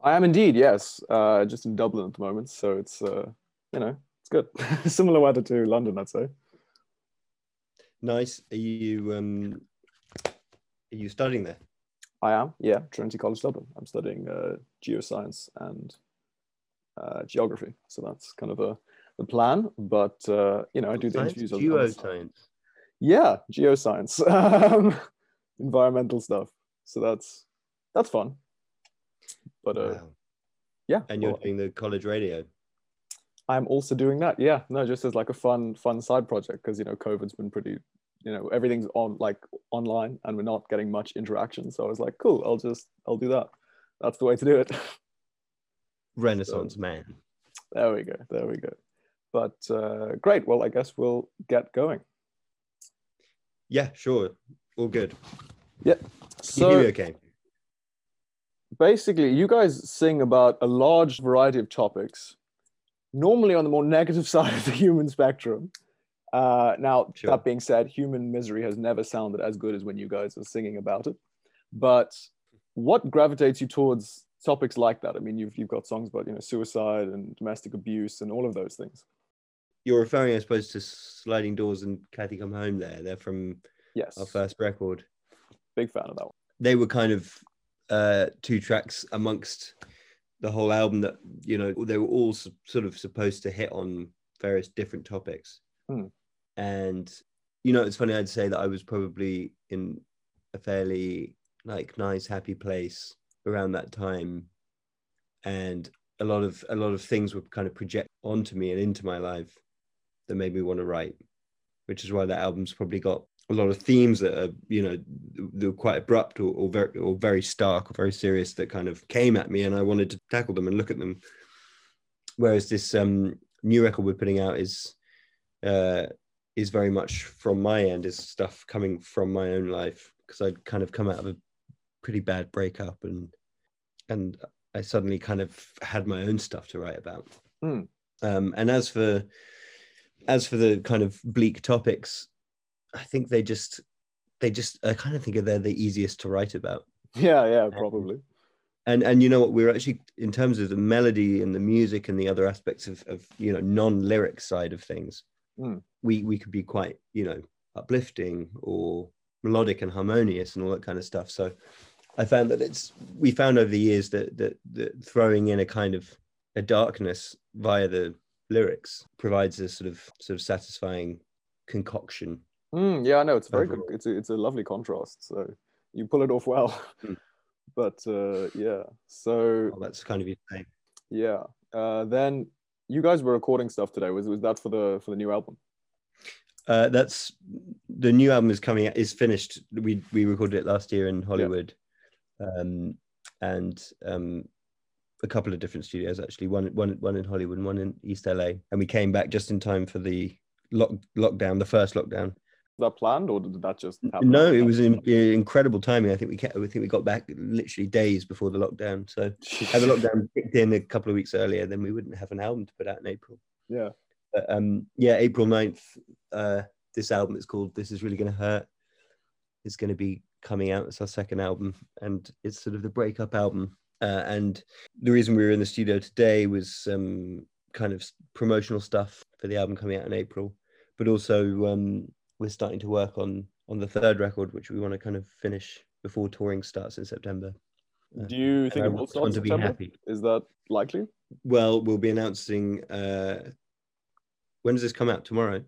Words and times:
I 0.00 0.14
am 0.14 0.24
indeed, 0.24 0.54
yes. 0.54 1.00
Uh, 1.08 1.44
just 1.44 1.66
in 1.66 1.74
Dublin 1.74 2.06
at 2.06 2.14
the 2.14 2.22
moment, 2.22 2.50
so 2.50 2.78
it's 2.78 3.02
uh, 3.02 3.26
you 3.72 3.80
know 3.80 3.96
it's 4.20 4.28
good. 4.30 4.46
Similar 4.90 5.20
weather 5.20 5.42
to 5.42 5.64
London, 5.64 5.98
I'd 5.98 6.08
say. 6.08 6.28
Nice. 8.00 8.42
Are 8.52 8.56
you 8.56 9.14
um, 9.14 9.60
are 10.26 10.96
you 10.96 11.08
studying 11.08 11.42
there? 11.42 11.58
I 12.20 12.32
am, 12.32 12.54
yeah, 12.58 12.80
Trinity 12.90 13.18
College 13.18 13.40
Dublin. 13.40 13.66
I'm 13.76 13.86
studying 13.86 14.28
uh, 14.28 14.56
geoscience 14.84 15.48
and 15.60 15.94
uh, 17.00 17.22
geography, 17.24 17.74
so 17.86 18.02
that's 18.02 18.32
kind 18.32 18.50
of 18.50 18.60
a 18.60 18.76
the 19.18 19.24
plan. 19.24 19.68
But 19.78 20.28
uh, 20.28 20.62
you 20.74 20.80
know, 20.80 20.92
I 20.92 20.96
do 20.96 21.10
the 21.10 21.18
Science? 21.18 21.32
interviews. 21.32 21.52
on 21.52 21.60
the 21.60 21.74
other 21.74 21.92
side. 21.92 22.04
Geoscience. 22.04 22.46
Yeah, 23.00 23.36
geoscience, 23.52 24.30
um, 24.72 24.94
environmental 25.58 26.20
stuff. 26.20 26.48
So 26.84 27.00
that's 27.00 27.44
that's 27.94 28.10
fun. 28.10 28.36
But 29.64 29.76
uh, 29.76 29.94
Wow. 29.94 30.08
yeah, 30.88 31.00
And 31.08 31.22
you're 31.22 31.32
well, 31.32 31.40
doing 31.42 31.56
the 31.56 31.68
college 31.70 32.04
radio. 32.04 32.44
I'm 33.48 33.66
also 33.66 33.94
doing 33.94 34.18
that. 34.20 34.38
Yeah, 34.38 34.62
no, 34.68 34.86
just 34.86 35.04
as 35.04 35.14
like 35.14 35.30
a 35.30 35.34
fun, 35.34 35.74
fun 35.74 36.00
side 36.02 36.28
project 36.28 36.62
because 36.62 36.78
you 36.78 36.84
know 36.84 36.96
COVID's 36.96 37.34
been 37.34 37.50
pretty, 37.50 37.78
you 38.24 38.32
know, 38.32 38.48
everything's 38.48 38.86
on 38.94 39.16
like 39.18 39.38
online 39.70 40.18
and 40.24 40.36
we're 40.36 40.42
not 40.42 40.68
getting 40.68 40.90
much 40.90 41.12
interaction. 41.16 41.70
So 41.70 41.84
I 41.84 41.88
was 41.88 41.98
like, 41.98 42.14
cool, 42.18 42.42
I'll 42.44 42.58
just 42.58 42.86
I'll 43.06 43.16
do 43.16 43.28
that. 43.28 43.48
That's 44.00 44.18
the 44.18 44.26
way 44.26 44.36
to 44.36 44.44
do 44.44 44.56
it. 44.56 44.70
Renaissance 46.16 46.76
man. 46.76 47.04
there 47.72 47.92
we 47.94 48.02
go. 48.02 48.14
There 48.30 48.46
we 48.46 48.56
go. 48.56 48.70
But 49.32 49.56
uh, 49.70 50.16
great. 50.20 50.46
Well, 50.46 50.62
I 50.62 50.68
guess 50.68 50.94
we'll 50.96 51.28
get 51.48 51.72
going. 51.72 52.00
Yeah, 53.68 53.90
sure. 53.94 54.30
All 54.76 54.88
good. 54.88 55.14
Yeah. 55.84 55.94
Can 55.94 56.08
you 56.56 56.68
hear 56.68 56.82
So 56.82 56.88
okay? 56.88 57.14
Basically, 58.78 59.32
you 59.32 59.46
guys 59.48 59.90
sing 59.90 60.22
about 60.22 60.58
a 60.62 60.66
large 60.66 61.20
variety 61.20 61.58
of 61.58 61.68
topics, 61.68 62.36
normally 63.12 63.54
on 63.54 63.64
the 63.64 63.70
more 63.70 63.84
negative 63.84 64.28
side 64.34 64.52
of 64.54 64.64
the 64.64 64.70
human 64.70 65.08
spectrum. 65.08 65.70
Uh, 66.32 66.76
now, 66.78 67.10
Sure. 67.14 67.30
that 67.30 67.44
being 67.44 67.58
said, 67.60 67.88
human 67.88 68.30
misery 68.30 68.62
has 68.62 68.76
never 68.76 69.02
sounded 69.02 69.40
as 69.40 69.56
good 69.56 69.74
as 69.74 69.82
when 69.82 69.96
you 69.98 70.08
guys 70.08 70.36
are 70.36 70.44
singing 70.44 70.76
about 70.76 71.06
it. 71.06 71.16
But 71.72 72.12
what 72.74 73.10
gravitates 73.10 73.60
you 73.60 73.66
towards 73.66 74.24
topics 74.44 74.76
like 74.76 75.00
that? 75.00 75.16
I 75.16 75.20
mean, 75.20 75.38
you've 75.38 75.56
you've 75.58 75.68
got 75.68 75.86
songs 75.86 76.08
about 76.08 76.26
you 76.26 76.32
know 76.34 76.40
suicide 76.40 77.08
and 77.08 77.34
domestic 77.36 77.74
abuse 77.74 78.20
and 78.20 78.30
all 78.30 78.46
of 78.46 78.54
those 78.54 78.76
things. 78.76 79.04
You're 79.84 80.00
referring, 80.00 80.34
I 80.36 80.38
suppose, 80.38 80.68
to 80.68 80.80
Sliding 80.80 81.54
Doors 81.54 81.82
and 81.82 81.98
Cathy 82.12 82.36
Come 82.36 82.52
Home 82.52 82.78
there. 82.78 83.00
They're 83.02 83.16
from 83.16 83.56
Yes, 83.94 84.18
our 84.18 84.26
first 84.26 84.56
record. 84.58 85.04
big 85.74 85.90
fan 85.90 86.04
of 86.08 86.16
that 86.16 86.24
one. 86.26 86.34
They 86.60 86.76
were 86.76 86.86
kind 86.86 87.10
of 87.12 87.32
uh, 87.90 88.26
two 88.42 88.60
tracks 88.60 89.04
amongst 89.12 89.74
the 90.40 90.50
whole 90.50 90.72
album 90.72 91.00
that, 91.00 91.16
you 91.44 91.58
know, 91.58 91.74
they 91.84 91.98
were 91.98 92.06
all 92.06 92.30
s- 92.30 92.48
sort 92.64 92.84
of 92.84 92.96
supposed 92.96 93.42
to 93.42 93.50
hit 93.50 93.72
on 93.72 94.08
various 94.40 94.68
different 94.68 95.04
topics. 95.04 95.60
Hmm. 95.88 96.06
And, 96.56 97.12
you 97.64 97.72
know, 97.72 97.82
it's 97.82 97.96
funny, 97.96 98.14
I'd 98.14 98.28
say 98.28 98.48
that 98.48 98.58
I 98.58 98.66
was 98.66 98.82
probably 98.82 99.52
in 99.70 100.00
a 100.54 100.58
fairly 100.58 101.34
like 101.64 101.98
nice, 101.98 102.26
happy 102.26 102.54
place 102.54 103.14
around 103.46 103.72
that 103.72 103.92
time. 103.92 104.46
And 105.44 105.88
a 106.20 106.24
lot 106.24 106.42
of 106.42 106.64
a 106.68 106.76
lot 106.76 106.92
of 106.92 107.02
things 107.02 107.34
were 107.34 107.42
kind 107.42 107.66
of 107.66 107.74
project 107.74 108.08
onto 108.22 108.56
me 108.56 108.72
and 108.72 108.80
into 108.80 109.06
my 109.06 109.18
life 109.18 109.56
that 110.26 110.34
made 110.34 110.54
me 110.54 110.62
want 110.62 110.78
to 110.78 110.84
write, 110.84 111.14
which 111.86 112.04
is 112.04 112.12
why 112.12 112.26
that 112.26 112.40
album's 112.40 112.74
probably 112.74 113.00
got 113.00 113.22
a 113.50 113.54
lot 113.54 113.68
of 113.68 113.78
themes 113.78 114.20
that 114.20 114.38
are, 114.38 114.52
you 114.68 114.82
know, 114.82 115.72
quite 115.72 115.98
abrupt 115.98 116.38
or, 116.40 116.52
or 116.54 116.68
very 116.68 116.98
or 116.98 117.16
very 117.16 117.42
stark 117.42 117.90
or 117.90 117.94
very 117.94 118.12
serious 118.12 118.52
that 118.54 118.70
kind 118.70 118.88
of 118.88 119.06
came 119.08 119.36
at 119.36 119.50
me, 119.50 119.62
and 119.62 119.74
I 119.74 119.82
wanted 119.82 120.10
to 120.10 120.20
tackle 120.30 120.54
them 120.54 120.68
and 120.68 120.76
look 120.76 120.90
at 120.90 120.98
them. 120.98 121.20
Whereas 122.36 122.68
this 122.68 122.94
um, 122.94 123.38
new 123.62 123.82
record 123.82 124.04
we're 124.04 124.14
putting 124.14 124.40
out 124.40 124.58
is 124.58 124.94
uh, 125.64 126.06
is 126.56 126.70
very 126.70 126.90
much 126.90 127.24
from 127.24 127.62
my 127.62 127.84
end, 127.84 128.04
is 128.04 128.16
stuff 128.16 128.64
coming 128.66 128.98
from 128.98 129.32
my 129.32 129.50
own 129.52 129.68
life 129.68 130.12
because 130.26 130.40
I'd 130.40 130.64
kind 130.64 130.82
of 130.82 130.92
come 130.92 131.08
out 131.08 131.18
of 131.18 131.26
a 131.26 131.36
pretty 132.02 132.20
bad 132.20 132.52
breakup 132.52 132.98
and 133.02 133.28
and 134.08 134.36
I 134.74 134.82
suddenly 134.82 135.18
kind 135.18 135.40
of 135.40 135.58
had 135.82 136.06
my 136.06 136.22
own 136.22 136.38
stuff 136.38 136.68
to 136.68 136.78
write 136.78 136.98
about. 136.98 137.26
Hmm. 137.62 137.82
Um, 138.22 138.54
and 138.56 138.70
as 138.70 138.88
for 138.88 139.24
as 140.26 140.46
for 140.46 140.56
the 140.56 140.78
kind 140.78 141.02
of 141.02 141.18
bleak 141.24 141.62
topics, 141.62 142.28
I 142.94 143.04
think 143.04 143.28
they 143.28 143.42
just 143.42 143.80
they 144.40 144.50
just 144.50 144.84
I 144.84 144.94
kind 144.94 145.16
of 145.16 145.22
think 145.22 145.36
they're 145.36 145.58
the 145.58 145.82
easiest 145.82 146.20
to 146.20 146.28
write 146.28 146.54
about. 146.54 146.84
Yeah, 147.14 147.46
yeah, 147.46 147.68
probably. 147.70 148.20
And 148.86 149.02
and 149.02 149.22
you 149.22 149.28
know 149.28 149.40
what, 149.40 149.52
we're 149.52 149.70
actually 149.70 150.00
in 150.16 150.32
terms 150.32 150.58
of 150.58 150.68
the 150.68 150.76
melody 150.76 151.42
and 151.42 151.54
the 151.54 151.60
music 151.60 152.08
and 152.08 152.18
the 152.18 152.28
other 152.28 152.46
aspects 152.46 152.86
of, 152.86 153.04
of 153.06 153.26
you 153.38 153.52
know 153.52 153.60
non-lyric 153.60 154.40
side 154.40 154.72
of 154.72 154.82
things, 154.82 155.24
Hmm. 155.58 155.78
we 156.02 156.22
we 156.22 156.38
could 156.38 156.52
be 156.52 156.62
quite 156.62 156.96
you 157.12 157.24
know 157.24 157.42
uplifting 157.74 158.48
or 158.62 159.08
melodic 159.42 159.82
and 159.82 159.90
harmonious 159.92 160.56
and 160.56 160.64
all 160.64 160.70
that 160.70 160.82
kind 160.82 160.98
of 160.98 161.04
stuff. 161.04 161.30
So 161.30 161.52
I 162.16 162.24
found 162.24 162.50
that 162.50 162.60
it's 162.60 162.92
we 163.18 163.30
found 163.30 163.58
over 163.58 163.70
the 163.70 163.78
years 163.78 164.10
that 164.10 164.36
that, 164.36 164.58
that 164.72 165.04
throwing 165.04 165.48
in 165.48 165.60
a 165.60 165.66
kind 165.66 165.94
of 165.94 166.08
a 166.56 166.62
darkness 166.62 167.36
via 167.54 167.88
the 167.88 168.14
lyrics 168.50 169.04
provides 169.18 169.60
a 169.60 169.68
sort 169.68 169.88
of 169.88 170.00
sort 170.20 170.36
of 170.36 170.40
satisfying 170.40 171.20
concoction. 171.66 172.40
Mm, 172.74 173.06
yeah, 173.06 173.16
I 173.16 173.22
know 173.22 173.36
it's 173.36 173.48
very 173.48 173.66
good. 173.66 173.80
It's 173.88 174.06
a, 174.06 174.16
it's 174.16 174.30
a 174.30 174.36
lovely 174.36 174.64
contrast. 174.64 175.26
So 175.26 175.50
you 175.92 176.06
pull 176.06 176.22
it 176.22 176.30
off 176.30 176.46
well. 176.46 176.68
Hmm. 177.00 177.14
but 177.76 177.98
uh, 178.06 178.48
yeah, 178.54 178.82
so 179.06 179.70
Well, 179.72 179.80
that's 179.80 180.04
kind 180.04 180.20
of 180.20 180.28
your 180.28 180.36
thing. 180.50 180.66
yeah. 181.10 181.42
Uh, 181.72 182.04
then 182.04 182.46
you 182.88 183.02
guys 183.02 183.22
were 183.22 183.32
recording 183.32 183.68
stuff 183.68 183.92
today. 183.92 184.10
Was 184.10 184.26
was 184.26 184.40
that 184.40 184.58
for 184.58 184.70
the 184.70 185.00
for 185.04 185.10
the 185.10 185.16
new 185.16 185.30
album? 185.30 185.56
Uh, 186.66 186.88
that's 186.88 187.32
the 187.88 188.12
new 188.12 188.30
album 188.30 188.50
is 188.50 188.60
coming 188.60 188.86
out 188.86 188.96
is 188.96 189.12
finished. 189.12 189.60
We 189.72 190.02
we 190.12 190.24
recorded 190.24 190.58
it 190.58 190.66
last 190.66 190.92
year 190.92 191.08
in 191.08 191.22
Hollywood, 191.22 191.74
um, 192.40 192.94
and 193.40 193.82
um, 194.04 194.44
a 195.22 195.26
couple 195.26 195.52
of 195.52 195.58
different 195.58 195.84
studios 195.84 196.20
actually. 196.20 196.46
One 196.46 196.66
one 196.74 196.96
one 197.00 197.16
in 197.16 197.24
Hollywood, 197.24 197.58
and 197.58 197.66
one 197.66 197.78
in 197.78 197.94
East 198.02 198.26
LA, 198.26 198.52
and 198.70 198.78
we 198.78 198.86
came 198.86 199.12
back 199.12 199.28
just 199.28 199.50
in 199.50 199.60
time 199.60 199.86
for 199.86 199.98
the 199.98 200.34
lock 200.72 200.92
lockdown, 201.16 201.58
the 201.58 201.64
first 201.64 201.94
lockdown. 201.94 202.34
That 202.78 202.96
planned 202.96 203.28
or 203.28 203.40
did 203.40 203.60
that 203.62 203.78
just 203.78 204.00
happen? 204.12 204.30
No, 204.30 204.52
it 204.52 204.62
was 204.62 204.78
in, 204.78 205.02
incredible 205.04 205.80
timing. 205.80 206.12
I 206.12 206.16
think 206.16 206.30
we 206.30 206.36
kept, 206.36 206.56
I 206.56 206.60
think 206.60 206.76
we 206.76 206.86
got 206.86 207.04
back 207.04 207.24
literally 207.36 207.88
days 207.88 208.24
before 208.24 208.50
the 208.50 208.58
lockdown. 208.58 209.10
So 209.10 209.32
had 209.66 209.82
the 209.82 209.86
lockdown 209.96 210.28
kicked 210.34 210.54
in 210.54 210.72
a 210.72 210.80
couple 210.80 211.10
of 211.10 211.16
weeks 211.16 211.34
earlier, 211.34 211.66
then 211.66 211.82
we 211.82 211.90
wouldn't 211.90 212.16
have 212.16 212.30
an 212.30 212.40
album 212.40 212.66
to 212.66 212.72
put 212.74 212.86
out 212.86 213.00
in 213.00 213.06
April. 213.06 213.38
yeah. 213.68 213.88
But, 214.32 214.44
um, 214.50 214.86
yeah, 214.96 215.16
April 215.16 215.46
9th, 215.46 215.80
uh, 216.32 216.62
this 216.94 217.10
album 217.10 217.36
is 217.36 217.46
called 217.46 217.74
This 217.74 217.90
Is 217.90 218.02
Really 218.02 218.16
Gonna 218.16 218.30
Hurt. 218.30 218.66
It's 219.64 219.76
going 219.76 219.88
to 219.88 219.96
be 219.96 220.22
coming 220.42 220.70
out. 220.70 220.86
It's 220.86 221.00
our 221.00 221.06
second 221.06 221.40
album, 221.40 221.74
and 222.02 222.30
it's 222.44 222.62
sort 222.62 222.76
of 222.76 222.82
the 222.82 222.88
breakup 222.88 223.34
album. 223.34 223.76
Uh, 224.00 224.22
and 224.26 224.62
the 225.02 225.10
reason 225.10 225.34
we 225.34 225.44
were 225.44 225.50
in 225.50 225.60
the 225.60 225.66
studio 225.66 225.98
today 225.98 226.46
was 226.46 226.86
um, 226.90 227.44
kind 227.72 227.92
of 227.92 228.04
promotional 228.34 228.80
stuff 228.80 229.24
for 229.38 229.48
the 229.48 229.56
album 229.56 229.76
coming 229.76 229.96
out 229.96 230.06
in 230.06 230.12
April, 230.12 230.54
but 230.96 231.08
also 231.08 231.66
um, 231.66 232.08
we're 232.38 232.48
starting 232.48 232.78
to 232.80 232.88
work 232.88 233.18
on 233.18 233.44
on 233.68 233.78
the 233.78 233.86
third 233.86 234.20
record, 234.20 234.52
which 234.52 234.70
we 234.70 234.80
want 234.80 234.92
to 234.92 234.98
kind 234.98 235.16
of 235.16 235.26
finish 235.42 235.84
before 236.02 236.28
touring 236.28 236.62
starts 236.62 236.98
in 236.98 237.04
September. 237.04 237.52
Uh, 238.18 238.24
Do 238.26 238.36
you 238.36 238.64
and 238.64 238.72
think 238.72 238.86
it 238.86 238.92
will 238.92 239.06
start 239.06 239.32
to 239.32 239.40
be 239.40 239.50
happy. 239.50 239.92
Is 240.06 240.22
that 240.22 240.42
likely? 240.70 241.06
Well, 241.44 241.82
we'll 241.82 241.98
be 241.98 242.10
announcing. 242.10 242.82
Uh, 242.90 243.50
when 244.62 244.74
does 244.74 244.82
this 244.82 244.92
come 244.92 245.10
out? 245.10 245.24
Tomorrow. 245.24 245.62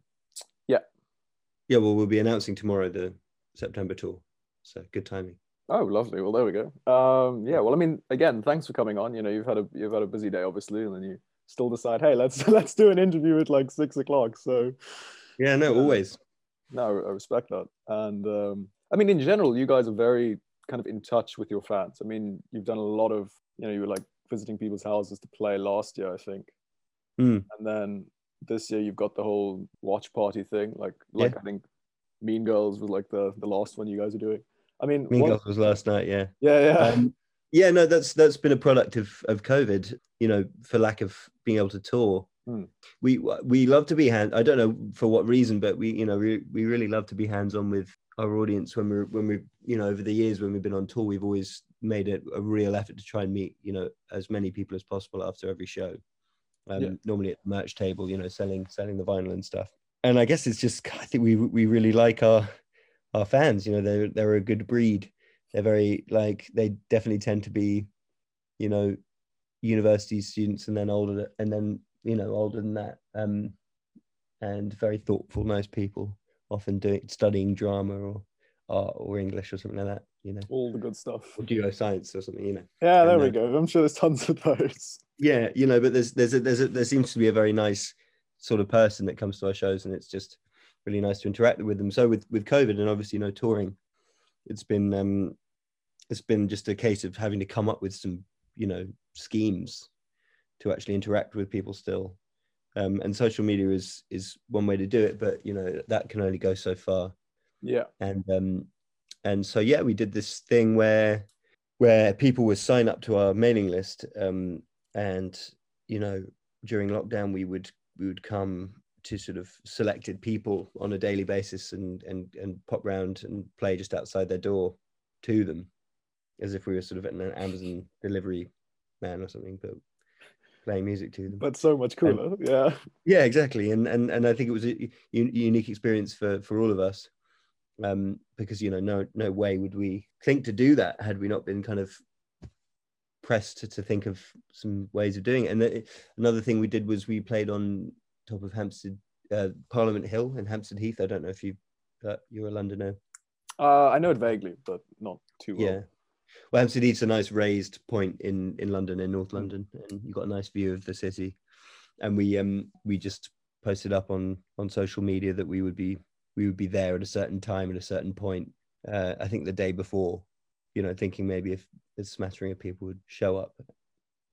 Yeah. 0.66 0.78
Yeah. 1.68 1.78
Well, 1.78 1.94
we'll 1.94 2.06
be 2.06 2.18
announcing 2.18 2.54
tomorrow 2.54 2.88
the 2.88 3.12
September 3.54 3.94
tour. 3.94 4.18
So 4.62 4.82
good 4.92 5.06
timing. 5.06 5.36
Oh, 5.68 5.84
lovely. 5.84 6.20
Well, 6.20 6.32
there 6.32 6.44
we 6.44 6.52
go. 6.52 6.72
Um, 6.92 7.46
yeah. 7.46 7.60
Well, 7.60 7.74
I 7.74 7.76
mean, 7.76 8.02
again, 8.10 8.42
thanks 8.42 8.66
for 8.66 8.72
coming 8.72 8.98
on. 8.98 9.14
You 9.14 9.22
know, 9.22 9.30
you've 9.30 9.46
had 9.46 9.58
a 9.58 9.66
you've 9.74 9.92
had 9.92 10.02
a 10.02 10.06
busy 10.06 10.30
day, 10.30 10.42
obviously, 10.42 10.82
and 10.82 10.94
then 10.94 11.02
you 11.02 11.18
still 11.46 11.68
decide, 11.68 12.00
hey, 12.00 12.14
let's 12.14 12.46
let's 12.48 12.74
do 12.74 12.90
an 12.90 12.98
interview 12.98 13.38
at 13.38 13.50
like 13.50 13.70
six 13.70 13.96
o'clock. 13.96 14.38
So 14.38 14.72
Yeah. 15.38 15.56
No. 15.56 15.74
Always. 15.74 16.16
No, 16.72 16.84
I 16.84 17.10
respect 17.10 17.50
that. 17.50 17.66
And 17.88 18.26
um, 18.26 18.68
I 18.92 18.96
mean, 18.96 19.08
in 19.08 19.20
general, 19.20 19.56
you 19.56 19.66
guys 19.66 19.88
are 19.88 19.94
very 19.94 20.38
kind 20.70 20.80
of 20.80 20.86
in 20.86 21.00
touch 21.00 21.38
with 21.38 21.50
your 21.50 21.62
fans. 21.62 21.98
I 22.02 22.06
mean, 22.06 22.42
you've 22.52 22.64
done 22.64 22.78
a 22.78 22.82
lot 22.82 23.10
of, 23.10 23.30
you 23.58 23.66
know, 23.66 23.72
you 23.72 23.80
were 23.80 23.86
like 23.86 24.02
visiting 24.30 24.56
people's 24.56 24.84
houses 24.84 25.18
to 25.20 25.28
play 25.36 25.58
last 25.58 25.98
year, 25.98 26.14
I 26.14 26.16
think. 26.16 26.46
Hmm. 27.18 27.38
And 27.58 27.66
then 27.66 28.06
this 28.46 28.70
year 28.70 28.80
you've 28.80 28.96
got 28.96 29.14
the 29.14 29.22
whole 29.22 29.68
watch 29.82 30.12
party 30.12 30.44
thing. 30.44 30.72
Like, 30.76 30.94
like 31.12 31.36
I 31.36 31.40
think 31.40 31.64
Mean 32.22 32.44
Girls 32.44 32.78
was 32.78 32.90
like 32.90 33.08
the 33.10 33.32
the 33.38 33.46
last 33.46 33.76
one 33.78 33.86
you 33.86 33.98
guys 33.98 34.14
are 34.14 34.18
doing. 34.18 34.42
I 34.82 34.86
mean, 34.86 35.06
Mean 35.10 35.20
one- 35.20 35.30
Girls 35.30 35.44
was 35.44 35.58
last 35.58 35.86
night. 35.86 36.06
Yeah. 36.06 36.26
yeah, 36.40 36.60
yeah. 36.60 36.78
Um, 36.78 37.14
yeah. 37.52 37.70
No. 37.70 37.86
That's 37.86 38.12
that's 38.12 38.36
been 38.36 38.52
a 38.52 38.56
product 38.56 38.96
of 38.96 39.12
of 39.28 39.42
COVID. 39.42 39.98
You 40.20 40.28
know, 40.28 40.44
for 40.62 40.78
lack 40.78 41.00
of 41.00 41.16
being 41.44 41.58
able 41.58 41.70
to 41.70 41.80
tour. 41.80 42.26
Hmm. 42.46 42.64
We 43.02 43.18
we 43.42 43.66
love 43.66 43.86
to 43.86 43.96
be 43.96 44.08
hand. 44.08 44.34
I 44.34 44.42
don't 44.42 44.58
know 44.58 44.76
for 44.94 45.06
what 45.06 45.26
reason, 45.26 45.60
but 45.60 45.76
we 45.76 45.90
you 45.92 46.06
know 46.06 46.18
we, 46.18 46.42
we 46.52 46.64
really 46.64 46.88
love 46.88 47.06
to 47.06 47.14
be 47.14 47.26
hands 47.26 47.54
on 47.54 47.70
with 47.70 47.94
our 48.18 48.36
audience 48.36 48.76
when 48.76 48.88
we're 48.88 49.04
when 49.06 49.26
we 49.26 49.40
you 49.64 49.76
know 49.78 49.88
over 49.88 50.02
the 50.02 50.12
years 50.12 50.40
when 50.40 50.52
we've 50.52 50.62
been 50.62 50.74
on 50.74 50.86
tour 50.86 51.04
we've 51.04 51.24
always 51.24 51.62
made 51.82 52.08
it 52.08 52.22
a 52.34 52.40
real 52.40 52.76
effort 52.76 52.96
to 52.98 53.04
try 53.04 53.22
and 53.22 53.32
meet 53.32 53.56
you 53.62 53.72
know 53.72 53.88
as 54.12 54.28
many 54.30 54.50
people 54.50 54.74
as 54.74 54.82
possible 54.82 55.22
after 55.22 55.48
every 55.48 55.66
show. 55.66 55.94
Um, 56.68 56.82
Yeah. 56.82 56.90
Normally 57.04 57.32
at 57.32 57.38
the 57.42 57.50
merch 57.50 57.74
table, 57.74 58.08
you 58.08 58.18
know, 58.18 58.28
selling 58.28 58.66
selling 58.68 58.96
the 58.96 59.04
vinyl 59.04 59.32
and 59.32 59.44
stuff. 59.44 59.68
And 60.02 60.18
I 60.18 60.24
guess 60.24 60.46
it's 60.46 60.60
just 60.60 60.86
I 60.94 61.04
think 61.04 61.22
we 61.24 61.36
we 61.36 61.66
really 61.66 61.92
like 61.92 62.22
our 62.22 62.48
our 63.14 63.24
fans. 63.24 63.66
You 63.66 63.72
know, 63.74 63.80
they're 63.82 64.08
they're 64.08 64.34
a 64.34 64.40
good 64.40 64.66
breed. 64.66 65.10
They're 65.52 65.62
very 65.62 66.04
like 66.10 66.48
they 66.54 66.70
definitely 66.88 67.18
tend 67.18 67.44
to 67.44 67.50
be, 67.50 67.86
you 68.58 68.68
know, 68.68 68.96
university 69.62 70.20
students 70.20 70.68
and 70.68 70.76
then 70.76 70.90
older 70.90 71.30
and 71.38 71.52
then 71.52 71.80
you 72.04 72.16
know 72.16 72.30
older 72.30 72.60
than 72.60 72.74
that. 72.74 72.98
Um, 73.14 73.52
and 74.40 74.72
very 74.74 74.98
thoughtful, 74.98 75.44
nice 75.44 75.66
people. 75.66 76.16
Often 76.48 76.78
doing 76.80 77.02
studying 77.08 77.54
drama 77.54 77.94
or 77.94 78.22
art 78.68 78.94
or 78.96 79.18
English 79.18 79.52
or 79.52 79.58
something 79.58 79.78
like 79.78 79.86
that. 79.94 80.04
You 80.22 80.32
know, 80.34 80.40
All 80.48 80.72
the 80.72 80.78
good 80.78 80.96
stuff. 80.96 81.38
or 81.38 81.44
geoscience 81.44 82.14
or 82.14 82.20
something. 82.22 82.44
You 82.44 82.52
know. 82.54 82.62
Yeah, 82.82 83.04
there 83.04 83.14
And, 83.14 83.22
we 83.22 83.28
uh, 83.28 83.32
go. 83.32 83.56
I'm 83.56 83.66
sure 83.66 83.82
there's 83.82 83.94
tons 83.94 84.28
of 84.28 84.42
those. 84.42 84.98
yeah 85.18 85.48
you 85.54 85.66
know 85.66 85.78
but 85.80 85.92
there's 85.92 86.12
there's 86.12 86.32
a, 86.34 86.40
there's 86.40 86.60
a, 86.60 86.68
there 86.68 86.84
seems 86.84 87.12
to 87.12 87.18
be 87.18 87.28
a 87.28 87.32
very 87.32 87.52
nice 87.52 87.94
sort 88.38 88.60
of 88.60 88.68
person 88.68 89.04
that 89.06 89.18
comes 89.18 89.38
to 89.38 89.46
our 89.46 89.52
shows 89.54 89.84
and 89.84 89.94
it's 89.94 90.08
just 90.08 90.38
really 90.86 91.00
nice 91.00 91.20
to 91.20 91.28
interact 91.28 91.60
with 91.60 91.76
them 91.76 91.90
so 91.90 92.08
with 92.08 92.24
with 92.30 92.46
covid 92.46 92.80
and 92.80 92.88
obviously 92.88 93.18
no 93.18 93.30
touring 93.30 93.76
it's 94.46 94.62
been 94.62 94.94
um 94.94 95.36
it's 96.08 96.22
been 96.22 96.48
just 96.48 96.68
a 96.68 96.74
case 96.74 97.04
of 97.04 97.18
having 97.18 97.38
to 97.38 97.44
come 97.44 97.68
up 97.68 97.82
with 97.82 97.94
some 97.94 98.24
you 98.56 98.66
know 98.66 98.86
schemes 99.14 99.90
to 100.60 100.72
actually 100.72 100.94
interact 100.94 101.34
with 101.34 101.50
people 101.50 101.72
still 101.72 102.14
um 102.76 103.00
and 103.02 103.14
social 103.14 103.44
media 103.44 103.68
is 103.68 104.04
is 104.10 104.36
one 104.48 104.66
way 104.66 104.76
to 104.76 104.86
do 104.86 105.02
it 105.02 105.18
but 105.18 105.44
you 105.44 105.52
know 105.54 105.80
that 105.88 106.08
can 106.08 106.20
only 106.20 106.38
go 106.38 106.54
so 106.54 106.74
far 106.74 107.12
Yeah. 107.62 107.84
and 108.00 108.24
um 108.30 108.66
and 109.24 109.44
so 109.44 109.60
yeah 109.60 109.82
we 109.82 109.94
did 109.94 110.12
this 110.12 110.40
thing 110.40 110.76
where 110.76 111.26
where 111.78 112.12
people 112.14 112.44
would 112.44 112.58
sign 112.58 112.88
up 112.88 113.00
to 113.02 113.16
our 113.16 113.34
mailing 113.34 113.68
list 113.68 114.04
um 114.20 114.62
and 114.94 115.38
you 115.88 115.98
know 115.98 116.22
during 116.64 116.88
lockdown 116.90 117.32
we 117.32 117.44
would 117.44 117.70
we 117.98 118.06
would 118.06 118.22
come 118.22 118.72
to 119.02 119.16
sort 119.16 119.38
of 119.38 119.50
selected 119.64 120.20
people 120.20 120.70
on 120.78 120.92
a 120.92 120.98
daily 120.98 121.24
basis 121.24 121.72
and 121.72 122.02
and 122.04 122.26
and 122.40 122.58
pop 122.68 122.84
round 122.84 123.24
and 123.24 123.44
play 123.58 123.76
just 123.76 123.94
outside 123.94 124.28
their 124.28 124.38
door 124.38 124.74
to 125.22 125.42
them 125.44 125.66
as 126.40 126.54
if 126.54 126.66
we 126.66 126.74
were 126.74 126.82
sort 126.82 126.98
of 126.98 127.04
an 127.04 127.20
amazon 127.32 127.82
delivery 128.02 128.48
man 129.02 129.22
or 129.22 129.28
something 129.28 129.58
but 129.60 129.72
playing 130.64 130.84
music 130.84 131.12
to 131.14 131.28
them 131.28 131.38
But 131.38 131.56
so 131.56 131.76
much 131.76 131.96
cooler. 131.96 132.36
yeah. 132.38 132.70
yeah 133.04 133.24
exactly 133.24 133.70
and 133.72 133.86
and 133.88 134.10
and 134.10 134.26
i 134.26 134.32
think 134.34 134.48
it 134.48 134.52
was 134.52 134.66
a 134.66 134.76
u- 135.12 135.30
unique 135.32 135.68
experience 135.68 136.12
for 136.14 136.40
for 136.42 136.60
all 136.60 136.70
of 136.70 136.78
us 136.78 137.08
um 137.82 138.20
because 138.36 138.60
you 138.60 138.70
know 138.70 138.80
no 138.80 139.06
no 139.14 139.30
way 139.32 139.56
would 139.58 139.74
we 139.74 140.06
think 140.24 140.44
to 140.44 140.52
do 140.52 140.74
that 140.74 141.00
had 141.00 141.18
we 141.18 141.28
not 141.28 141.46
been 141.46 141.62
kind 141.62 141.78
of 141.80 141.90
pressed 143.22 143.58
to, 143.58 143.68
to 143.68 143.82
think 143.82 144.06
of 144.06 144.20
some 144.52 144.88
ways 144.92 145.16
of 145.16 145.22
doing 145.22 145.44
it 145.44 145.50
and 145.52 145.60
the, 145.62 145.84
another 146.18 146.40
thing 146.40 146.58
we 146.58 146.66
did 146.66 146.86
was 146.86 147.06
we 147.06 147.20
played 147.20 147.50
on 147.50 147.90
top 148.28 148.42
of 148.42 148.52
hampstead 148.52 148.96
uh, 149.32 149.48
parliament 149.70 150.06
hill 150.06 150.34
in 150.38 150.44
hampstead 150.46 150.78
heath 150.78 151.00
i 151.00 151.06
don't 151.06 151.22
know 151.22 151.28
if 151.28 151.42
you 151.42 151.54
uh, 152.08 152.16
you're 152.30 152.48
a 152.48 152.50
londoner 152.50 152.94
Uh, 153.58 153.88
I 153.90 153.98
know 153.98 154.10
it 154.10 154.16
vaguely, 154.18 154.54
but 154.64 154.80
not 155.00 155.18
too 155.38 155.54
well. 155.56 155.66
yeah 155.66 155.80
well 156.52 156.60
hampstead 156.60 156.82
heath's 156.82 157.02
a 157.02 157.06
nice 157.06 157.30
raised 157.32 157.78
point 157.88 158.20
in 158.20 158.54
in 158.58 158.70
london 158.70 159.00
in 159.00 159.10
north 159.10 159.32
london 159.32 159.66
and 159.90 160.00
you've 160.04 160.14
got 160.14 160.24
a 160.24 160.28
nice 160.28 160.48
view 160.48 160.72
of 160.72 160.84
the 160.84 160.94
city. 160.94 161.36
And 162.02 162.16
we 162.16 162.38
um 162.38 162.68
we 162.84 162.96
just 162.96 163.30
posted 163.62 163.92
up 163.92 164.10
on 164.10 164.38
on 164.58 164.68
social 164.68 165.02
media 165.02 165.34
that 165.34 165.46
we 165.46 165.60
would 165.60 165.76
be 165.76 165.98
we 166.36 166.46
would 166.46 166.56
be 166.56 166.66
there 166.66 166.96
at 166.96 167.02
a 167.02 167.06
certain 167.06 167.40
time 167.40 167.70
at 167.70 167.76
a 167.76 167.82
certain 167.82 168.14
point 168.14 168.50
uh 168.88 169.14
i 169.20 169.28
think 169.28 169.44
the 169.44 169.52
day 169.52 169.70
before 169.70 170.22
you 170.74 170.82
know 170.82 170.94
thinking 170.94 171.26
maybe 171.26 171.52
if 171.52 171.66
a 171.98 172.04
smattering 172.04 172.52
of 172.52 172.58
people 172.58 172.86
would 172.86 173.00
show 173.06 173.36
up 173.36 173.52